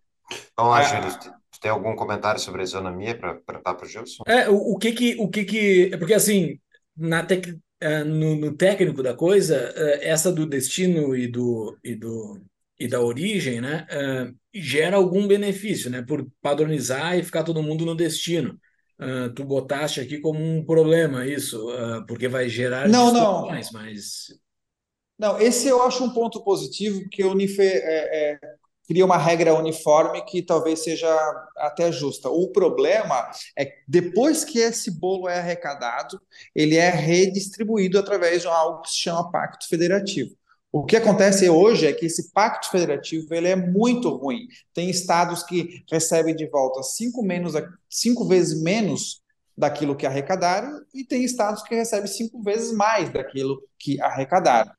[0.57, 1.19] Vamos lá, é, Júlio.
[1.51, 4.23] Tu tem algum comentário sobre a isonomia para dar para o Gilson?
[4.25, 5.15] É, o, o, que que.
[5.19, 5.89] O que que.
[5.93, 6.57] É porque assim,
[6.95, 12.41] na tec, uh, no, no, técnico da coisa, essa do destino e do, e do,
[12.79, 13.87] e da origem, né?
[13.91, 16.01] Uh, gera algum benefício, né?
[16.01, 18.59] Por padronizar e ficar todo mundo no destino.
[18.99, 23.47] Uh, tu botaste aqui como um problema isso, uh, porque vai gerar não, não.
[23.47, 23.69] mas
[25.17, 28.39] não, esse eu acho um ponto positivo, porque o Unife é, é,
[28.87, 31.07] cria uma regra uniforme que talvez seja
[31.57, 32.29] até justa.
[32.29, 36.19] O problema é que depois que esse bolo é arrecadado,
[36.55, 40.35] ele é redistribuído através de algo que se chama pacto federativo.
[40.75, 44.47] O que acontece hoje é que esse pacto federativo ele é muito ruim.
[44.73, 47.53] Tem estados que recebem de volta cinco, menos,
[47.87, 49.21] cinco vezes menos
[49.55, 54.71] daquilo que arrecadaram e tem estados que recebem cinco vezes mais daquilo que arrecadaram.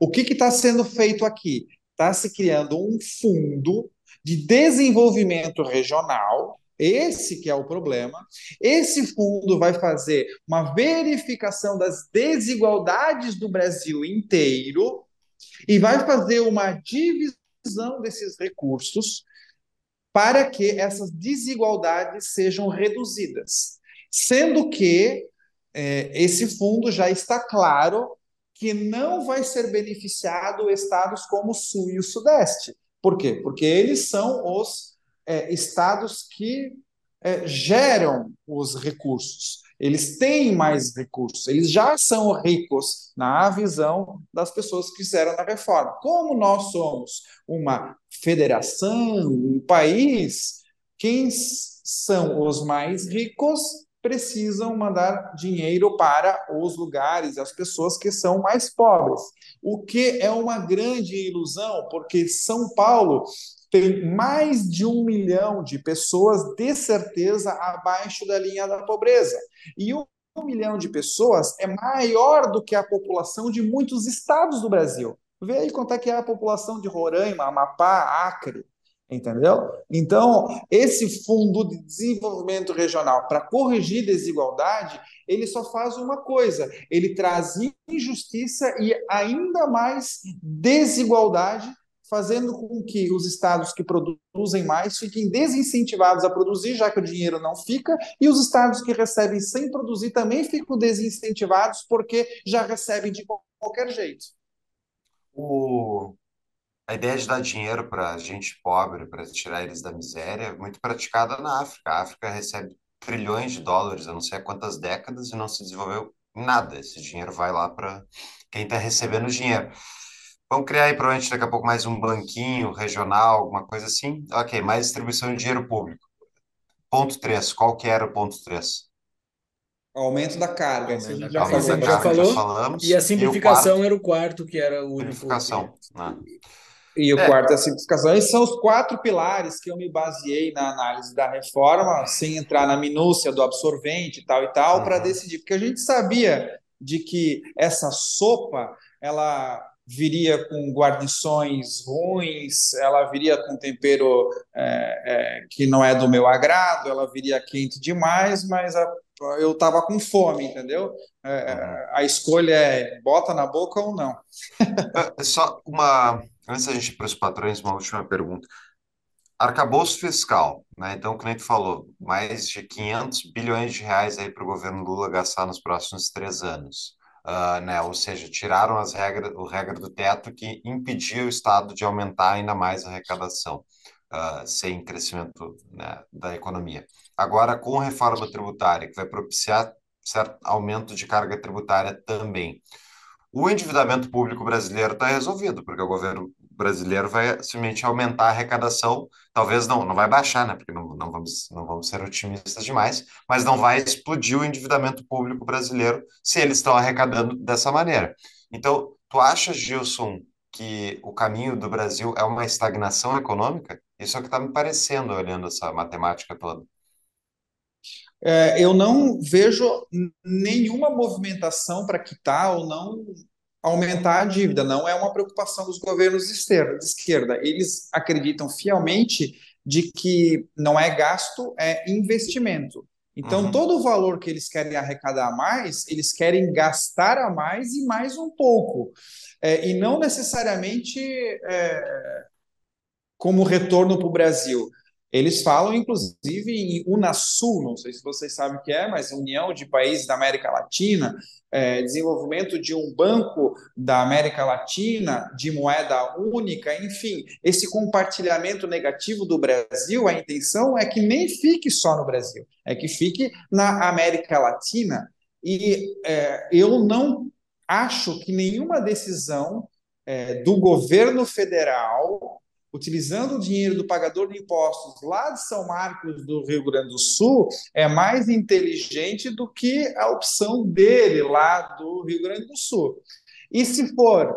[0.00, 1.66] O que está sendo feito aqui?
[1.90, 3.90] Está se criando um fundo
[4.24, 8.26] de desenvolvimento regional esse que é o problema.
[8.58, 15.04] Esse fundo vai fazer uma verificação das desigualdades do Brasil inteiro
[15.66, 19.24] e vai fazer uma divisão desses recursos
[20.12, 23.78] para que essas desigualdades sejam reduzidas.
[24.10, 25.26] Sendo que
[25.72, 28.16] é, esse fundo já está claro
[28.54, 32.76] que não vai ser beneficiado estados como o Sul e o Sudeste.
[33.00, 33.40] Por quê?
[33.42, 36.72] Porque eles são os é, estados que
[37.20, 44.48] é, geram os recursos eles têm mais recursos, eles já são ricos na visão das
[44.52, 45.98] pessoas que fizeram a reforma.
[46.00, 50.60] Como nós somos uma federação, um país,
[50.96, 53.60] quem são os mais ricos
[54.00, 59.20] precisam mandar dinheiro para os lugares, as pessoas que são mais pobres.
[59.60, 63.24] O que é uma grande ilusão, porque São Paulo
[63.72, 69.36] tem mais de um milhão de pessoas, de certeza, abaixo da linha da pobreza.
[69.78, 70.04] E um
[70.44, 75.18] milhão de pessoas é maior do que a população de muitos estados do Brasil.
[75.42, 78.62] Vê aí quanto é que é a população de Roraima, Amapá, Acre,
[79.10, 79.70] entendeu?
[79.90, 87.14] Então, esse fundo de desenvolvimento regional para corrigir desigualdade, ele só faz uma coisa, ele
[87.14, 87.54] traz
[87.88, 91.72] injustiça e ainda mais desigualdade
[92.12, 97.02] fazendo com que os estados que produzem mais fiquem desincentivados a produzir, já que o
[97.02, 102.66] dinheiro não fica, e os estados que recebem sem produzir também ficam desincentivados porque já
[102.66, 103.24] recebem de
[103.58, 104.26] qualquer jeito.
[105.32, 106.14] O...
[106.86, 110.78] A ideia de dar dinheiro para gente pobre, para tirar eles da miséria, é muito
[110.82, 111.90] praticada na África.
[111.90, 115.62] A África recebe trilhões de dólares, eu não sei há quantas décadas, e não se
[115.62, 116.78] desenvolveu nada.
[116.78, 118.04] Esse dinheiro vai lá para
[118.50, 119.72] quem está recebendo o dinheiro.
[120.52, 124.22] Vamos criar aí provavelmente daqui a pouco mais um banquinho regional, alguma coisa assim.
[124.30, 126.06] Ok, mais distribuição de dinheiro público.
[126.90, 128.82] Ponto 3, qual que era o ponto 3?
[129.94, 130.92] Aumento da carga.
[130.92, 132.24] Aumento da já, falou, já, falou.
[132.26, 132.84] já falamos.
[132.84, 135.12] E a simplificação e quarto, era o quarto, que era o único.
[135.12, 135.72] Simplificação.
[135.94, 136.16] Né?
[136.98, 137.26] E o é.
[137.26, 138.14] quarto é a simplificação.
[138.14, 142.66] Esses são os quatro pilares que eu me baseei na análise da reforma, sem entrar
[142.66, 144.84] na minúcia do absorvente e tal e tal, uhum.
[144.84, 145.38] para decidir.
[145.38, 153.36] Porque a gente sabia de que essa sopa, ela viria com guarnições ruins, ela viria
[153.36, 158.74] com tempero é, é, que não é do meu agrado, ela viria quente demais, mas
[158.74, 158.92] a,
[159.38, 160.94] eu estava com fome, entendeu?
[161.22, 161.96] É, uhum.
[161.96, 164.16] a escolha é bota na boca ou não.
[165.18, 166.22] É, só uma.
[166.48, 168.48] Antes da gente ir para os patrões, uma última pergunta.
[169.38, 170.94] Arcabouço fiscal, né?
[170.96, 174.84] Então, como a gente falou, mais de 500 bilhões de reais aí para o governo
[174.84, 176.96] Lula gastar nos próximos três anos.
[177.24, 177.80] Uh, né?
[177.82, 182.32] Ou seja, tiraram as regras, o regra do teto que impedia o Estado de aumentar
[182.32, 183.64] ainda mais a arrecadação,
[184.12, 186.84] uh, sem crescimento né, da economia.
[187.16, 189.72] Agora, com a reforma tributária, que vai propiciar
[190.04, 192.60] certo aumento de carga tributária também,
[193.32, 199.08] o endividamento público brasileiro está resolvido, porque o governo brasileiro vai simplesmente aumentar a arrecadação,
[199.32, 200.54] talvez não, não vai baixar, né?
[200.54, 205.04] Porque não, não, vamos, não vamos ser otimistas demais, mas não vai explodir o endividamento
[205.04, 208.14] público brasileiro se eles estão arrecadando dessa maneira.
[208.50, 210.20] Então, tu achas, Gilson,
[210.52, 213.80] que o caminho do Brasil é uma estagnação econômica?
[213.98, 216.62] Isso é o que está me parecendo olhando essa matemática toda.
[218.24, 219.64] É, eu não vejo
[220.24, 223.04] nenhuma movimentação para quitar ou não
[223.62, 224.64] aumentar a dívida.
[224.64, 227.38] Não é uma preocupação dos governos de esquerda.
[227.42, 229.34] Eles acreditam fielmente
[229.64, 232.86] de que não é gasto, é investimento.
[233.14, 233.50] Então, uhum.
[233.50, 237.84] todo o valor que eles querem arrecadar a mais, eles querem gastar a mais e
[237.84, 238.90] mais um pouco.
[239.40, 241.00] É, e não necessariamente
[241.44, 242.24] é,
[243.18, 244.68] como retorno para o Brasil.
[245.12, 249.52] Eles falam, inclusive, em Unasul, não sei se vocês sabem o que é, mas União
[249.52, 251.14] de Países da América Latina,
[251.50, 259.26] é, desenvolvimento de um banco da América Latina, de moeda única, enfim, esse compartilhamento negativo
[259.26, 263.90] do Brasil, a intenção é que nem fique só no Brasil, é que fique na
[263.90, 265.06] América Latina.
[265.44, 267.30] E é, eu não
[267.68, 269.68] acho que nenhuma decisão
[270.06, 272.41] é, do governo federal
[272.72, 276.98] utilizando o dinheiro do pagador de impostos lá de São Marcos do Rio Grande do
[276.98, 283.02] Sul é mais inteligente do que a opção dele lá do Rio Grande do Sul.
[283.50, 284.34] E se for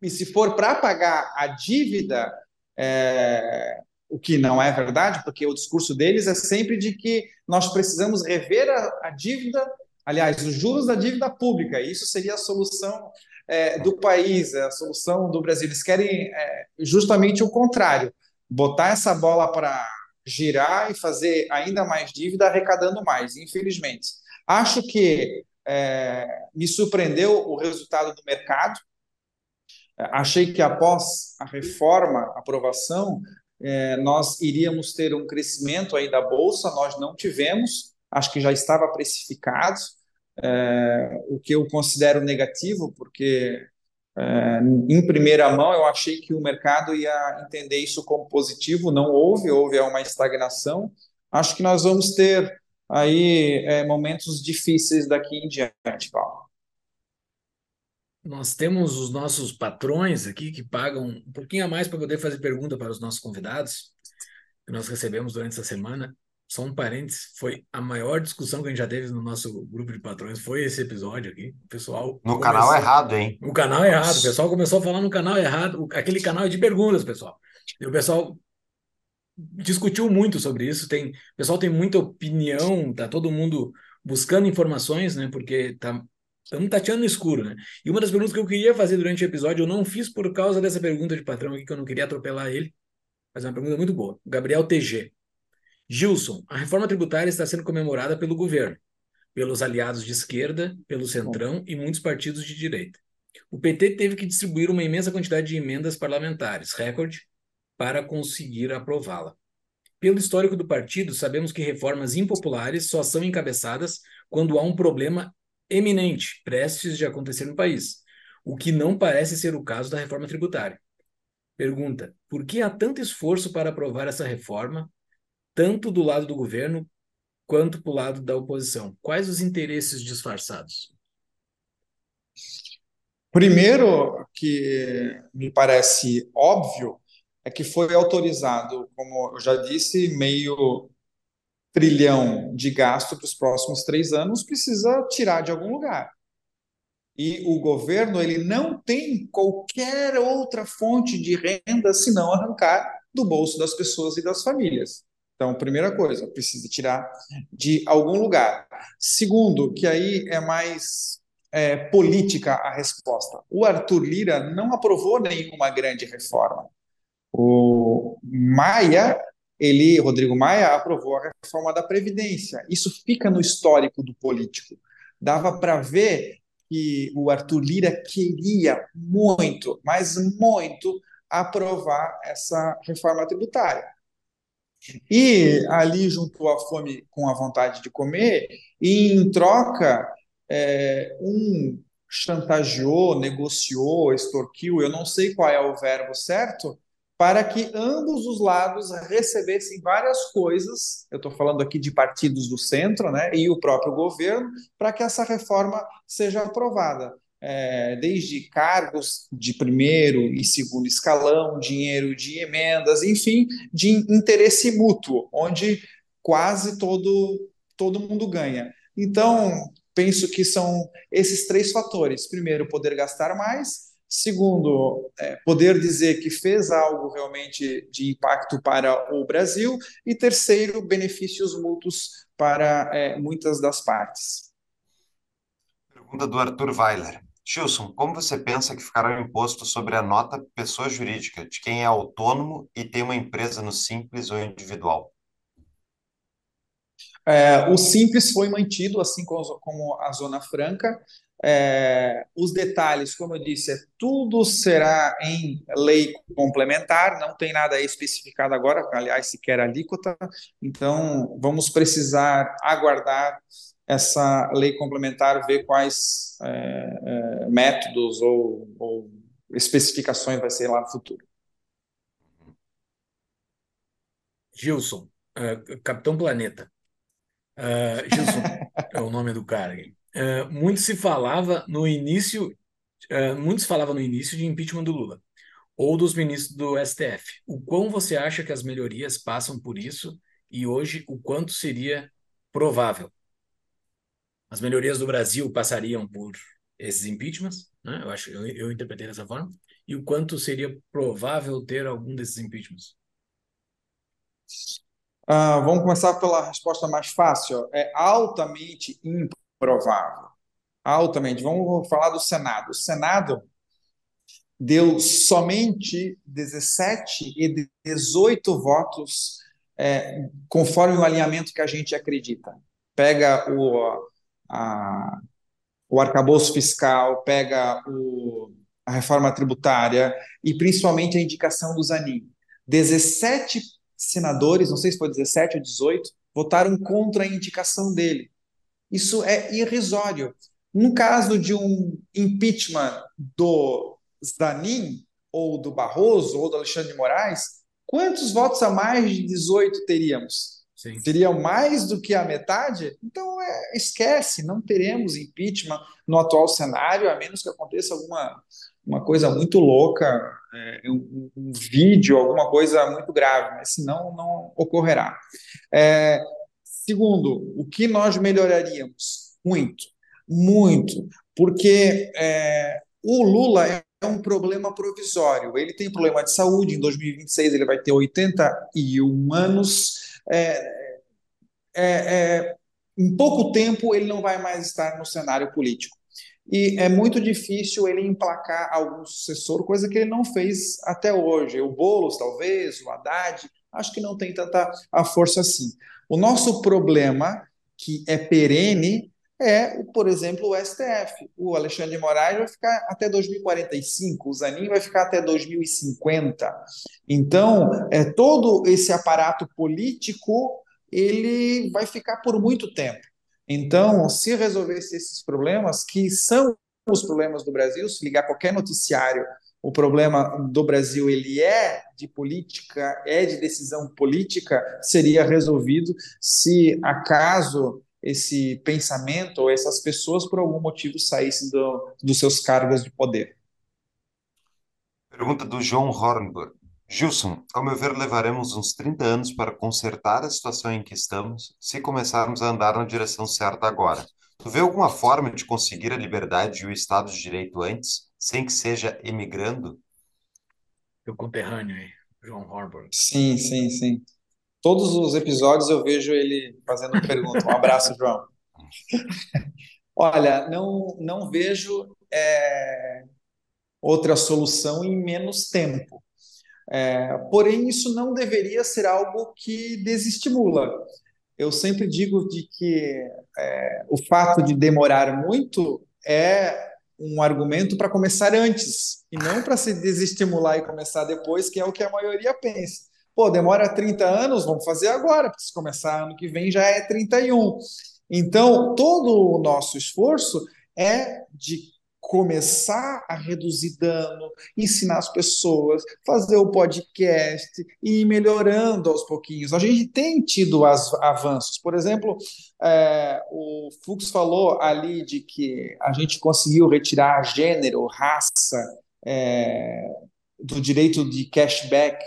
[0.00, 2.32] e se for para pagar a dívida,
[2.78, 7.72] é, o que não é verdade, porque o discurso deles é sempre de que nós
[7.72, 9.60] precisamos rever a, a dívida,
[10.06, 11.80] aliás, os juros da dívida pública.
[11.80, 13.10] Isso seria a solução
[13.48, 15.66] é, do país, é a solução do Brasil.
[15.66, 18.12] Eles querem é, justamente o contrário,
[18.48, 19.88] botar essa bola para
[20.26, 24.08] girar e fazer ainda mais dívida, arrecadando mais, infelizmente.
[24.46, 28.78] Acho que é, me surpreendeu o resultado do mercado.
[29.96, 33.20] Achei que após a reforma, aprovação,
[33.60, 38.52] é, nós iríamos ter um crescimento aí da bolsa, nós não tivemos, acho que já
[38.52, 39.80] estava precificado
[40.42, 43.66] é, o que eu considero negativo, porque
[44.16, 49.10] é, em primeira mão eu achei que o mercado ia entender isso como positivo, não
[49.10, 50.92] houve, houve uma estagnação.
[51.30, 56.48] Acho que nós vamos ter aí é, momentos difíceis daqui em diante, Paulo.
[58.24, 62.38] Nós temos os nossos patrões aqui que pagam um pouquinho a mais para poder fazer
[62.38, 63.92] pergunta para os nossos convidados,
[64.66, 66.14] que nós recebemos durante essa semana
[66.48, 69.92] só um parênteses, foi a maior discussão que a gente já teve no nosso grupo
[69.92, 71.54] de patrões, foi esse episódio aqui.
[71.64, 72.14] O pessoal.
[72.24, 72.40] No começou...
[72.40, 73.38] canal errado, hein?
[73.42, 74.16] No canal errado.
[74.16, 75.86] O pessoal começou a falar no canal errado.
[75.92, 77.38] Aquele canal é de perguntas, pessoal.
[77.78, 78.34] E o pessoal
[79.36, 80.88] discutiu muito sobre isso.
[80.88, 81.10] Tem...
[81.10, 83.70] O pessoal tem muita opinião, tá todo mundo
[84.02, 85.28] buscando informações, né?
[85.30, 86.02] Porque tá.
[86.42, 87.54] Estamos tateando no escuro, né?
[87.84, 90.32] E uma das perguntas que eu queria fazer durante o episódio, eu não fiz por
[90.32, 92.74] causa dessa pergunta de patrão aqui, que eu não queria atropelar ele,
[93.34, 94.18] mas é uma pergunta muito boa.
[94.24, 95.12] O Gabriel TG.
[95.88, 98.76] Gilson, a reforma tributária está sendo comemorada pelo governo,
[99.32, 102.98] pelos aliados de esquerda, pelo Centrão e muitos partidos de direita.
[103.50, 107.26] O PT teve que distribuir uma imensa quantidade de emendas parlamentares, recorde,
[107.76, 109.34] para conseguir aprová-la.
[109.98, 115.34] Pelo histórico do partido, sabemos que reformas impopulares só são encabeçadas quando há um problema
[115.70, 118.02] eminente, prestes de acontecer no país,
[118.44, 120.78] o que não parece ser o caso da reforma tributária.
[121.56, 124.90] Pergunta: por que há tanto esforço para aprovar essa reforma
[125.58, 126.88] tanto do lado do governo
[127.44, 128.96] quanto para o lado da oposição?
[129.02, 130.94] Quais os interesses disfarçados?
[133.32, 137.00] Primeiro, que me parece óbvio,
[137.44, 140.88] é que foi autorizado, como eu já disse, meio
[141.72, 146.12] trilhão de gasto para os próximos três anos, precisa tirar de algum lugar.
[147.16, 153.58] E o governo ele não tem qualquer outra fonte de renda senão arrancar do bolso
[153.58, 155.07] das pessoas e das famílias.
[155.38, 157.08] Então, primeira coisa, precisa tirar
[157.52, 158.66] de algum lugar.
[158.98, 161.20] Segundo, que aí é mais
[161.52, 163.40] é, política a resposta.
[163.48, 166.68] O Arthur Lira não aprovou nenhuma grande reforma.
[167.32, 169.16] O Maia
[169.58, 172.64] ele, Rodrigo Maia, aprovou a reforma da Previdência.
[172.68, 174.78] Isso fica no histórico do político.
[175.20, 176.38] Dava para ver
[176.68, 183.84] que o Arthur Lira queria muito, mas muito, aprovar essa reforma tributária.
[185.10, 188.48] E ali juntou a fome com a vontade de comer,
[188.80, 190.06] e em troca,
[190.48, 196.78] é, um chantageou, negociou, extorquiu, eu não sei qual é o verbo certo,
[197.18, 202.56] para que ambos os lados recebessem várias coisas, eu estou falando aqui de partidos do
[202.56, 207.12] centro, né, e o próprio governo, para que essa reforma seja aprovada.
[207.40, 215.28] É, desde cargos de primeiro e segundo escalão, dinheiro de emendas, enfim, de interesse mútuo,
[215.32, 215.80] onde
[216.20, 218.72] quase todo, todo mundo ganha.
[218.96, 222.28] Então, penso que são esses três fatores.
[222.28, 229.14] Primeiro, poder gastar mais, Segundo, é, poder dizer que fez algo realmente de impacto para
[229.14, 229.78] o Brasil.
[230.06, 234.50] E terceiro, benefícios mútuos para é, muitas das partes.
[235.92, 237.27] Pergunta do Arthur Weiler.
[237.50, 241.82] Gilson, como você pensa que ficará o imposto sobre a nota pessoa jurídica de quem
[241.82, 245.10] é autônomo e tem uma empresa no Simples ou individual?
[247.24, 251.00] É, o Simples foi mantido, assim como a Zona Franca.
[251.42, 257.80] É, os detalhes, como eu disse, é, tudo será em lei complementar, não tem nada
[257.80, 260.18] especificado agora, aliás, sequer alíquota,
[260.60, 263.40] então vamos precisar aguardar
[263.88, 269.10] essa lei complementar, ver quais é, é, métodos ou, ou
[269.50, 271.26] especificações vai ser lá no futuro.
[274.54, 275.08] Gilson,
[275.38, 276.70] uh, Capitão Planeta.
[277.56, 278.42] Uh, Gilson
[278.92, 279.74] é o nome do cara.
[280.14, 282.48] Uh, muito se falava no início,
[283.10, 285.22] uh, muito se falava no início de impeachment do Lula
[285.76, 287.40] ou dos ministros do STF.
[287.46, 290.20] O quão você acha que as melhorias passam por isso
[290.50, 292.10] e hoje o quanto seria
[292.52, 293.12] provável?
[294.50, 296.32] As melhorias do Brasil passariam por
[296.78, 298.00] esses impeachments, né?
[298.02, 299.50] Eu acho, eu, eu interpretei dessa forma.
[299.86, 302.96] E o quanto seria provável ter algum desses impeachments?
[305.24, 307.68] Uh, vamos começar pela resposta mais fácil.
[307.74, 310.28] É altamente improvável.
[310.82, 311.42] Altamente.
[311.42, 312.70] Vamos falar do Senado.
[312.70, 313.42] O Senado
[314.58, 319.38] deu somente 17 e 18 votos
[319.76, 322.52] é, conforme o alinhamento que a gente acredita.
[322.96, 324.07] Pega o,
[324.48, 325.20] a,
[325.88, 328.52] o arcabouço fiscal, pega o,
[328.86, 332.28] a reforma tributária e principalmente a indicação do Zanin.
[332.66, 333.62] 17
[333.96, 338.30] senadores, não sei se foi 17 ou 18, votaram contra a indicação dele.
[338.90, 340.34] Isso é irrisório.
[340.72, 347.62] No caso de um impeachment do Zanin, ou do Barroso, ou do Alexandre de Moraes,
[347.86, 350.57] quantos votos a mais de 18 teríamos?
[350.78, 350.96] Sim.
[351.00, 352.96] Seriam mais do que a metade?
[353.02, 358.40] Então, é, esquece, não teremos impeachment no atual cenário, a menos que aconteça alguma
[358.86, 360.06] uma coisa muito louca,
[360.54, 365.18] é, um, um, vídeo, alguma coisa muito grave, mas senão não ocorrerá.
[365.74, 366.22] É,
[366.64, 369.36] segundo, o que nós melhoraríamos?
[369.44, 369.84] Muito,
[370.26, 371.06] muito,
[371.36, 375.58] porque é, o Lula é um problema provisório.
[375.58, 380.07] Ele tem problema de saúde, em 2026 ele vai ter 81 anos.
[380.30, 380.78] É,
[381.74, 382.56] é, é,
[382.96, 385.98] em pouco tempo ele não vai mais estar no cenário político
[386.50, 391.60] e é muito difícil ele emplacar algum sucessor, coisa que ele não fez até hoje.
[391.60, 395.72] O Boulos, talvez, o Haddad, acho que não tem tanta a força assim.
[396.08, 397.46] O nosso problema,
[397.76, 401.30] que é perene, é, por exemplo, o STF.
[401.36, 406.64] O Alexandre de Moraes vai ficar até 2045, o Zanin vai ficar até 2050.
[407.08, 413.00] Então, é todo esse aparato político ele vai ficar por muito tempo.
[413.46, 416.56] Então, se resolvesse esses problemas, que são
[416.90, 419.24] os problemas do Brasil, se ligar qualquer noticiário,
[419.62, 426.78] o problema do Brasil ele é de política, é de decisão política, seria resolvido se
[426.82, 432.90] acaso esse pensamento ou essas pessoas por algum motivo saíssem do, dos seus cargos de
[432.90, 433.36] poder.
[435.10, 436.52] Pergunta do João Hornburg.
[436.88, 441.54] Gilson, ao meu ver, levaremos uns 30 anos para consertar a situação em que estamos,
[441.60, 444.06] se começarmos a andar na direção certa agora.
[444.38, 448.46] Tu vê alguma forma de conseguir a liberdade e o Estado de Direito antes, sem
[448.46, 449.78] que seja emigrando?
[451.06, 451.90] Meu conterrâneo aí,
[452.22, 452.88] João Hornburg.
[452.90, 454.02] Sim, sim, sim.
[454.62, 457.46] Todos os episódios eu vejo ele fazendo pergunta.
[457.46, 458.24] Um abraço, João.
[459.96, 463.04] Olha, não, não vejo é,
[463.82, 466.02] outra solução em menos tempo
[466.70, 470.70] É, porém, isso não deveria ser algo que desestimula.
[471.38, 473.08] Eu sempre digo de que
[473.38, 476.68] é, o fato de demorar muito é
[476.98, 481.64] um argumento para começar antes e não para se desestimular e começar depois, que é
[481.64, 482.87] o que a maioria pensa.
[483.18, 486.86] Pô, demora 30 anos, vamos fazer agora, porque se começar ano que vem já é
[486.86, 487.58] 31.
[488.08, 490.40] Então, todo o nosso esforço
[490.78, 491.58] é de
[491.98, 499.52] começar a reduzir dano, ensinar as pessoas, fazer o podcast e ir melhorando aos pouquinhos.
[499.52, 501.58] A gente tem tido as, avanços.
[501.58, 502.16] Por exemplo,
[502.62, 508.64] é, o Fux falou ali de que a gente conseguiu retirar gênero, raça
[509.04, 509.88] é,
[510.38, 511.98] do direito de cashback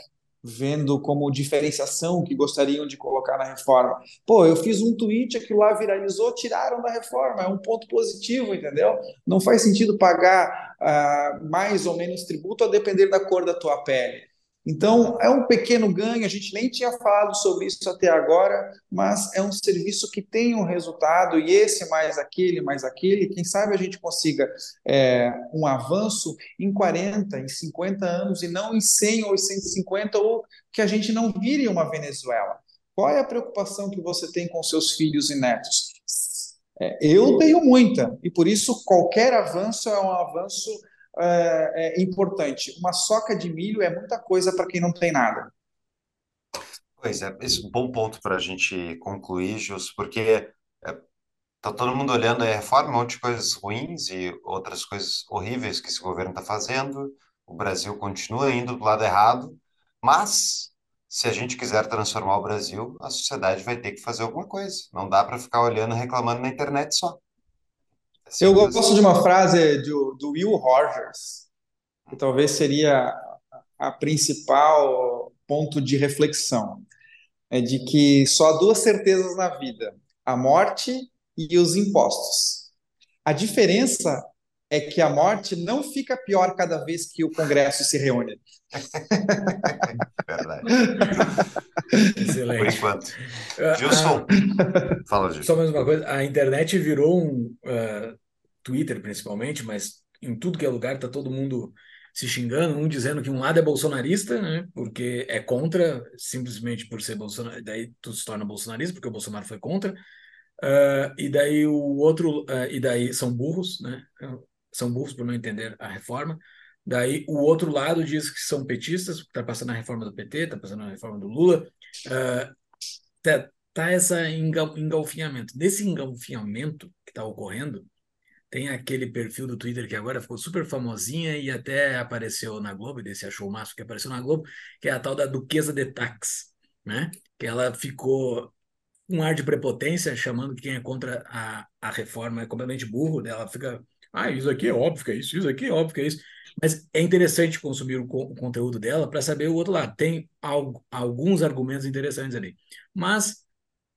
[0.44, 4.00] vendo como diferenciação que gostariam de colocar na reforma.
[4.26, 8.54] Pô, eu fiz um tweet, aquilo lá viralizou, tiraram da reforma, é um ponto positivo,
[8.54, 8.98] entendeu?
[9.26, 13.84] Não faz sentido pagar uh, mais ou menos tributo a depender da cor da tua
[13.84, 14.31] pele.
[14.66, 19.34] Então, é um pequeno ganho, a gente nem tinha falado sobre isso até agora, mas
[19.34, 23.74] é um serviço que tem um resultado, e esse mais aquele, mais aquele, quem sabe
[23.74, 24.48] a gente consiga
[24.88, 30.44] é, um avanço em 40, em 50 anos, e não em 100 ou 150, ou
[30.72, 32.60] que a gente não vire uma Venezuela.
[32.96, 35.92] Qual é a preocupação que você tem com seus filhos e netos?
[36.80, 40.70] É, eu tenho muita, e por isso qualquer avanço é um avanço
[41.18, 42.74] é, é importante.
[42.80, 45.52] Uma soca de milho é muita coisa para quem não tem nada.
[47.02, 50.20] Pois é, esse é um bom ponto para a gente concluir, Jus, porque
[50.80, 55.26] está é, todo mundo olhando a reforma, um monte de coisas ruins e outras coisas
[55.30, 57.12] horríveis que esse governo está fazendo.
[57.46, 59.58] O Brasil continua indo do lado errado,
[60.02, 60.72] mas
[61.10, 64.84] se a gente quiser transformar o Brasil, a sociedade vai ter que fazer alguma coisa.
[64.94, 67.18] Não dá para ficar olhando e reclamando na internet só.
[68.40, 71.48] Eu gosto de uma frase do, do Will Rogers,
[72.10, 73.14] que talvez seria
[73.78, 76.82] a principal ponto de reflexão,
[77.50, 79.94] é de que só há duas certezas na vida:
[80.26, 80.98] a morte
[81.38, 82.72] e os impostos.
[83.26, 84.24] A diferença
[84.70, 88.40] é que a morte não fica pior cada vez que o Congresso se reúne.
[90.26, 90.62] Verdade.
[92.16, 92.60] Excelente.
[92.60, 93.12] Por enquanto.
[93.60, 95.44] Ah, Gilson, ah, fala, Gilson.
[95.44, 98.18] Só mais uma coisa, a internet virou um, uh,
[98.64, 101.74] Twitter principalmente, mas em tudo que é lugar está todo mundo
[102.14, 107.02] se xingando, um dizendo que um lado é bolsonarista, né, porque é contra, simplesmente por
[107.02, 111.66] ser bolsonarista, daí tu se torna bolsonarista, porque o Bolsonaro foi contra, uh, e daí
[111.66, 114.04] o outro, uh, e daí são burros, né,
[114.74, 116.38] são burros por não entender a reforma,
[116.86, 120.58] daí o outro lado diz que são petistas, está passando a reforma do PT, está
[120.58, 121.66] passando a reforma do Lula,
[122.08, 122.56] uh,
[123.22, 125.58] tá, tá essa engalfinhamento.
[125.58, 127.86] Desse engalfinhamento que está ocorrendo,
[128.52, 133.02] tem aquele perfil do Twitter que agora ficou super famosinha e até apareceu na Globo,
[133.02, 134.44] desse achou o máximo que apareceu na Globo,
[134.82, 136.54] que é a tal da Duquesa de Tax,
[136.86, 137.10] né?
[137.40, 138.54] Que ela ficou
[139.10, 143.26] um ar de prepotência, chamando que quem é contra a, a reforma é completamente burro,
[143.26, 143.82] ela fica,
[144.14, 146.22] ah, isso aqui é óbvio que é isso, isso aqui é óbvio que é isso.
[146.62, 149.96] Mas é interessante consumir o, o conteúdo dela para saber o outro lado.
[149.96, 152.56] Tem algo, alguns argumentos interessantes ali.
[152.94, 153.46] Mas,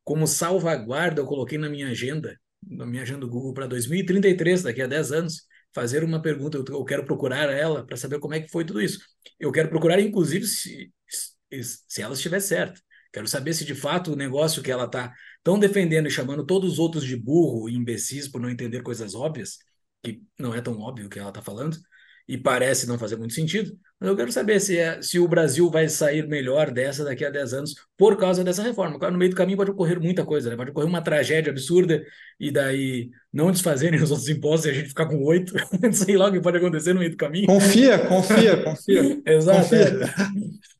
[0.05, 2.39] como salvaguarda, eu coloquei na minha agenda
[2.69, 5.43] na minha agenda do Google para 2033, daqui a 10 anos,
[5.74, 6.59] fazer uma pergunta.
[6.69, 9.01] Eu quero procurar ela para saber como é que foi tudo isso.
[9.39, 10.93] Eu quero procurar, inclusive, se,
[11.61, 12.81] se ela estiver certa.
[13.12, 15.12] Quero saber se de fato o negócio que ela está
[15.43, 19.15] tão defendendo e chamando todos os outros de burro e imbecis por não entender coisas
[19.15, 19.59] óbvias,
[20.03, 21.77] que não é tão óbvio o que ela está falando,
[22.27, 25.71] e parece não fazer muito sentido, mas eu quero saber se, é, se o Brasil
[25.71, 28.99] vai sair melhor dessa daqui a 10 anos por causa dessa reforma.
[28.99, 30.57] Claro, no meio do caminho pode ocorrer muita coisa, né?
[30.57, 32.03] pode ocorrer uma tragédia absurda
[32.41, 35.55] e daí não desfazerem os outros impostos e a gente ficar com oito,
[35.93, 37.47] sei lá o que pode acontecer no meio do caminho.
[37.47, 39.21] Confia, confia, confia.
[39.27, 39.61] Exato.
[39.63, 40.15] Confia.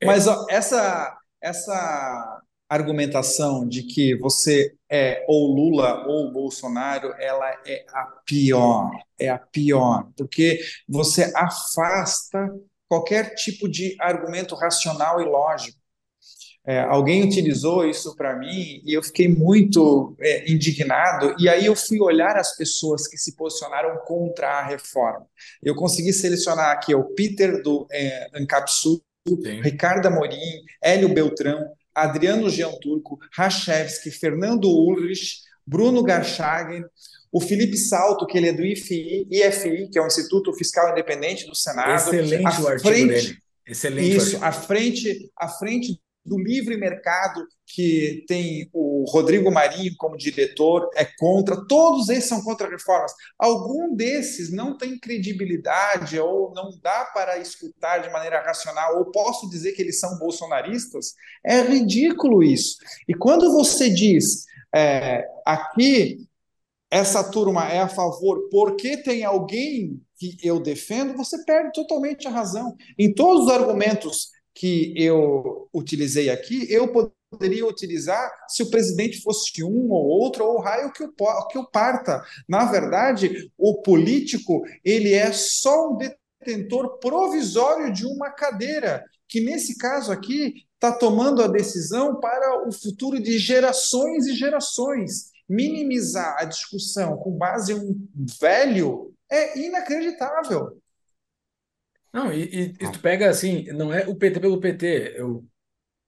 [0.01, 0.07] É.
[0.07, 2.41] Mas ó, essa, essa
[2.75, 9.39] argumentação de que você é ou Lula ou Bolsonaro, ela é a pior, é a
[9.39, 12.53] pior, porque você afasta
[12.89, 15.79] qualquer tipo de argumento racional e lógico.
[16.67, 21.35] É, alguém utilizou isso para mim e eu fiquei muito é, indignado.
[21.39, 25.27] E aí eu fui olhar as pessoas que se posicionaram contra a reforma.
[25.63, 29.03] Eu consegui selecionar aqui o Peter do é, Ancapsul,
[29.63, 36.85] Ricardo Amorim, Hélio Beltrão, Adriano Jean Turco, Rachevski, Fernando Ulrich, Bruno Garchagen,
[37.33, 41.47] o Felipe Salto, que ele é do IFI, IFI, que é o Instituto Fiscal Independente
[41.47, 41.95] do Senado.
[41.95, 43.39] Excelente o artigo frente, dele.
[43.67, 44.17] Excelente.
[44.17, 50.89] Isso, à frente, à frente do livre mercado, que tem o Rodrigo Marinho como diretor,
[50.95, 51.67] é contra.
[51.67, 53.13] Todos esses são contra reformas.
[53.39, 59.49] Algum desses não tem credibilidade ou não dá para escutar de maneira racional, ou posso
[59.51, 61.15] dizer que eles são bolsonaristas?
[61.45, 62.77] É ridículo isso.
[63.09, 64.45] E quando você diz
[64.75, 66.27] é, aqui
[66.91, 72.31] essa turma é a favor porque tem alguém que eu defendo, você perde totalmente a
[72.31, 72.77] razão.
[72.97, 76.93] Em todos os argumentos que eu utilizei aqui, eu
[77.31, 81.13] poderia utilizar se o presidente fosse um ou outro, ou o raio que eu,
[81.51, 82.23] que eu parta.
[82.49, 89.77] Na verdade, o político ele é só um detentor provisório de uma cadeira, que nesse
[89.77, 95.33] caso aqui está tomando a decisão para o futuro de gerações e gerações.
[95.49, 98.09] Minimizar a discussão com base em um
[98.41, 100.79] velho é inacreditável.
[102.15, 105.15] Não, e, e, e, tu pega assim, não é o PT pelo PT.
[105.17, 105.45] Eu,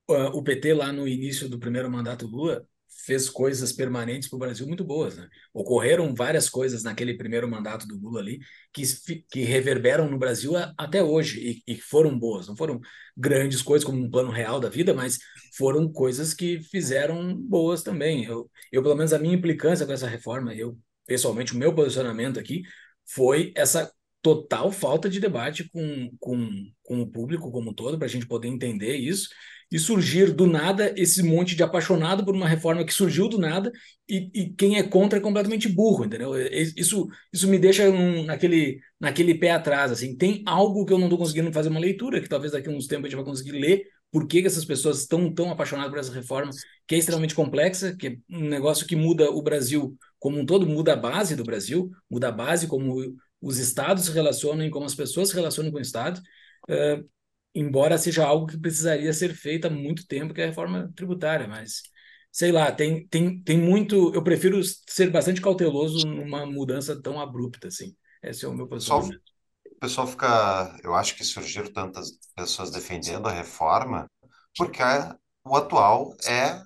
[0.08, 2.64] o PT lá no início do primeiro mandato Lula
[3.04, 5.28] fez coisas permanentes para o Brasil muito boas, né?
[5.52, 8.38] Ocorreram várias coisas naquele primeiro mandato do Lula ali
[8.72, 8.84] que,
[9.28, 12.46] que reverberam no Brasil a, até hoje e, e foram boas.
[12.46, 12.80] Não foram
[13.16, 15.18] grandes coisas como um plano real da vida, mas
[15.56, 18.24] foram coisas que fizeram boas também.
[18.24, 22.38] Eu, eu pelo menos a minha implicância com essa reforma, eu pessoalmente o meu posicionamento
[22.38, 22.62] aqui
[23.04, 23.90] foi essa
[24.26, 26.50] total falta de debate com, com,
[26.82, 29.28] com o público como um todo, para a gente poder entender isso,
[29.70, 33.70] e surgir do nada esse monte de apaixonado por uma reforma que surgiu do nada,
[34.08, 36.32] e, e quem é contra é completamente burro, entendeu?
[36.76, 41.06] Isso, isso me deixa um, naquele, naquele pé atrás, assim, tem algo que eu não
[41.06, 43.52] estou conseguindo fazer uma leitura, que talvez daqui a uns tempos a gente vai conseguir
[43.52, 46.50] ler, por que, que essas pessoas estão tão apaixonadas por essa reforma,
[46.84, 50.66] que é extremamente complexa, que é um negócio que muda o Brasil como um todo,
[50.66, 52.96] muda a base do Brasil, muda a base como
[53.46, 56.20] os estados se relacionam e como as pessoas se relacionam com o estado,
[56.68, 57.08] uh,
[57.54, 61.46] embora seja algo que precisaria ser feito há muito tempo, que é a reforma tributária,
[61.46, 61.82] mas
[62.32, 64.12] sei lá, tem, tem, tem muito.
[64.14, 67.96] Eu prefiro ser bastante cauteloso numa mudança tão abrupta assim.
[68.22, 69.20] Esse é o meu posicionamento.
[69.64, 70.76] O pessoal fica.
[70.82, 74.10] Eu acho que surgiram tantas pessoas defendendo a reforma,
[74.56, 74.82] porque
[75.44, 76.60] o atual é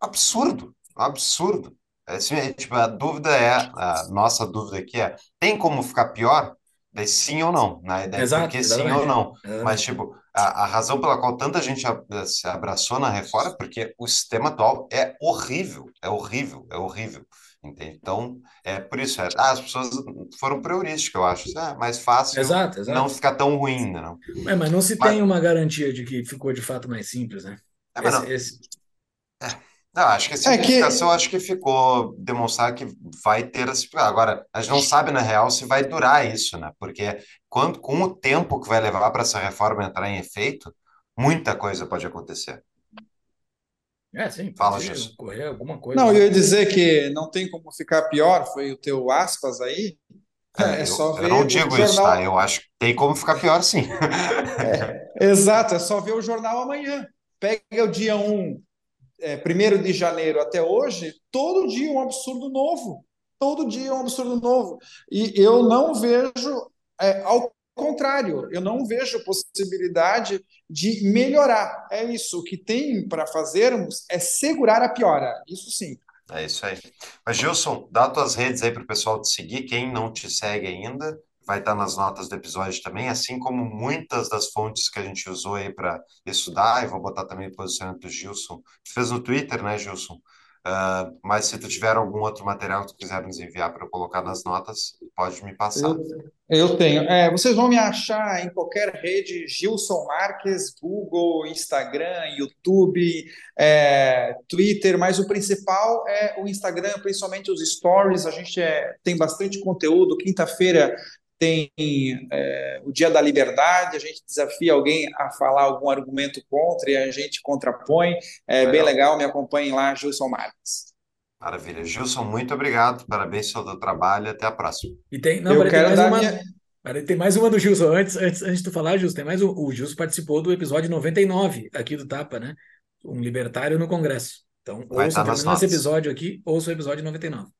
[0.00, 1.76] absurdo absurdo.
[2.06, 6.54] Assim, é, tipo, a dúvida é, a nossa dúvida aqui é, tem como ficar pior?
[6.92, 8.08] Daí sim ou não, né?
[8.08, 9.32] Daí Exato, porque sim ou não.
[9.62, 11.82] Mas, tipo, a, a razão pela qual tanta gente
[12.26, 17.26] se abraçou na reforma é porque o sistema atual é horrível, é horrível, é horrível.
[17.62, 17.98] Entende?
[18.00, 19.90] Então, é por isso, é, ah, as pessoas
[20.38, 21.58] foram priorísticas, eu acho.
[21.58, 22.96] É mais fácil exato, exato.
[22.96, 24.18] não ficar tão ruim, né, não?
[24.46, 25.10] É, mas não se mas...
[25.10, 27.58] tem uma garantia de que ficou de fato mais simples, né?
[27.94, 28.60] É, esse, esse...
[29.42, 29.48] É.
[29.96, 31.16] Não, acho que a simplificação é que...
[31.16, 32.86] acho que ficou demonstrar que
[33.24, 33.88] vai ter esse.
[33.94, 36.70] Agora, a gente não sabe, na real, se vai durar isso, né?
[36.78, 37.16] Porque
[37.48, 40.70] quando, com o tempo que vai levar para essa reforma entrar em efeito,
[41.16, 42.62] muita coisa pode acontecer.
[44.14, 44.52] É, sim.
[44.54, 45.14] Fala, Jesus.
[45.16, 45.98] Correr alguma coisa.
[45.98, 49.96] Não, eu ia dizer que não tem como ficar pior, foi o teu aspas aí.
[50.58, 51.24] É, é só ver.
[51.24, 51.86] Eu não digo jornal...
[51.86, 52.22] isso, tá?
[52.22, 53.88] Eu acho que tem como ficar pior, sim.
[54.58, 57.06] É, exato, é só ver o jornal amanhã.
[57.38, 58.62] Pega o dia 1
[59.20, 63.04] é, 1 de janeiro até hoje, todo dia um absurdo novo.
[63.38, 64.78] Todo dia um absurdo novo.
[65.10, 66.70] E eu não vejo,
[67.00, 71.86] é, ao contrário, eu não vejo possibilidade de melhorar.
[71.90, 72.40] É isso.
[72.40, 75.42] O que tem para fazermos é segurar a piora.
[75.46, 75.98] Isso sim.
[76.32, 76.78] É isso aí.
[77.24, 79.62] Mas, Gilson, dá tuas redes aí para o pessoal te seguir.
[79.62, 84.28] Quem não te segue ainda, vai estar nas notas do episódio também, assim como muitas
[84.28, 88.02] das fontes que a gente usou aí para estudar, e vou botar também o posicionamento
[88.02, 90.18] do Gilson, que fez no Twitter, né, Gilson?
[90.66, 93.88] Uh, mas se tu tiver algum outro material que tu quiser nos enviar para eu
[93.88, 95.90] colocar nas notas, pode me passar.
[95.90, 97.02] Eu, eu tenho.
[97.02, 103.24] É, vocês vão me achar em qualquer rede, Gilson Marques, Google, Instagram, YouTube,
[103.56, 108.26] é, Twitter, mas o principal é o Instagram, principalmente os stories.
[108.26, 110.16] A gente é, tem bastante conteúdo.
[110.16, 110.96] Quinta-feira
[111.38, 111.70] tem
[112.32, 116.96] é, o Dia da Liberdade, a gente desafia alguém a falar algum argumento contra e
[116.96, 118.14] a gente contrapõe.
[118.46, 118.72] É legal.
[118.72, 120.94] bem legal, me acompanhem lá, Gilson Marques.
[121.40, 121.84] Maravilha.
[121.84, 124.94] Gilson, muito obrigado, parabéns pelo seu trabalho, até a próxima.
[125.12, 126.18] E tem, não, Eu quero dar uma...
[126.18, 126.40] minha...
[127.04, 127.92] Tem mais uma do Gilson.
[127.92, 129.48] Antes, antes, antes de tu falar, Gilson, tem mais um.
[129.48, 132.54] O Gilson participou do episódio 99 aqui do Tapa, né?
[133.04, 134.44] Um libertário no Congresso.
[134.62, 137.50] Então, Vai ouça esse episódio aqui, ouça o episódio 99.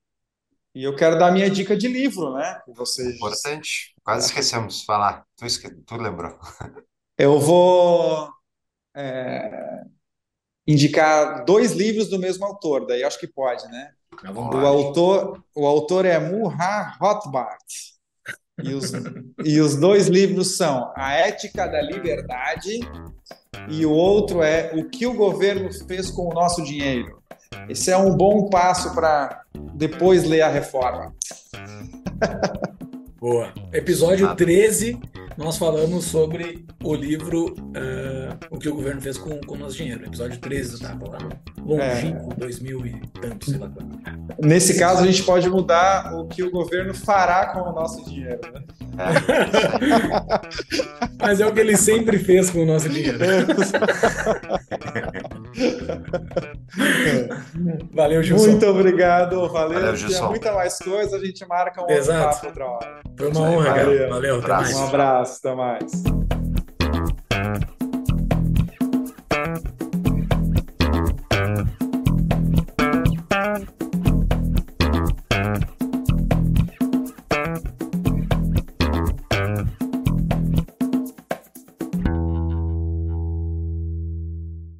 [0.77, 2.61] E eu quero dar minha dica de livro, né?
[2.69, 3.17] Vocês...
[3.17, 3.95] Importante.
[4.05, 5.25] Quase esquecemos de falar.
[5.35, 5.71] Tu, esque...
[5.71, 6.39] tu lembrou.
[7.17, 8.29] Eu vou
[8.95, 9.85] é,
[10.67, 13.91] indicar dois livros do mesmo autor, daí acho que pode, né?
[14.35, 17.65] O autor, o autor é Muha Rothbard.
[18.63, 18.93] E os,
[19.47, 22.81] e os dois livros são A Ética da Liberdade
[23.71, 27.23] e o outro é O que o governo fez com o nosso dinheiro.
[27.69, 29.43] Esse é um bom passo para
[29.75, 31.15] depois ler a reforma.
[33.19, 33.53] Boa.
[33.73, 35.01] Episódio 13
[35.37, 39.77] nós falamos sobre o livro uh, O que o governo fez com, com o nosso
[39.77, 40.05] dinheiro.
[40.05, 41.19] Episódio 13 do Tapa, lá
[41.67, 42.37] longínquo, é.
[42.37, 43.99] 2000 e tanto, sei lá quanto.
[44.41, 48.41] Nesse caso, a gente pode mudar o que o governo fará com o nosso dinheiro.
[48.53, 48.63] Né?
[51.19, 53.19] Mas é o que ele sempre fez com o nosso dinheiro.
[57.93, 58.51] valeu, Gilson.
[58.51, 59.81] Muito obrigado, valeu.
[59.81, 60.29] valeu Gilson.
[60.29, 62.37] muita mais coisa, a gente marca um Exato.
[62.37, 63.01] papo outra hora.
[63.17, 64.09] Foi uma honra, valeu.
[64.09, 64.77] Valeu, mais.
[64.77, 64.91] Um
[65.27, 66.03] abraço, até mais.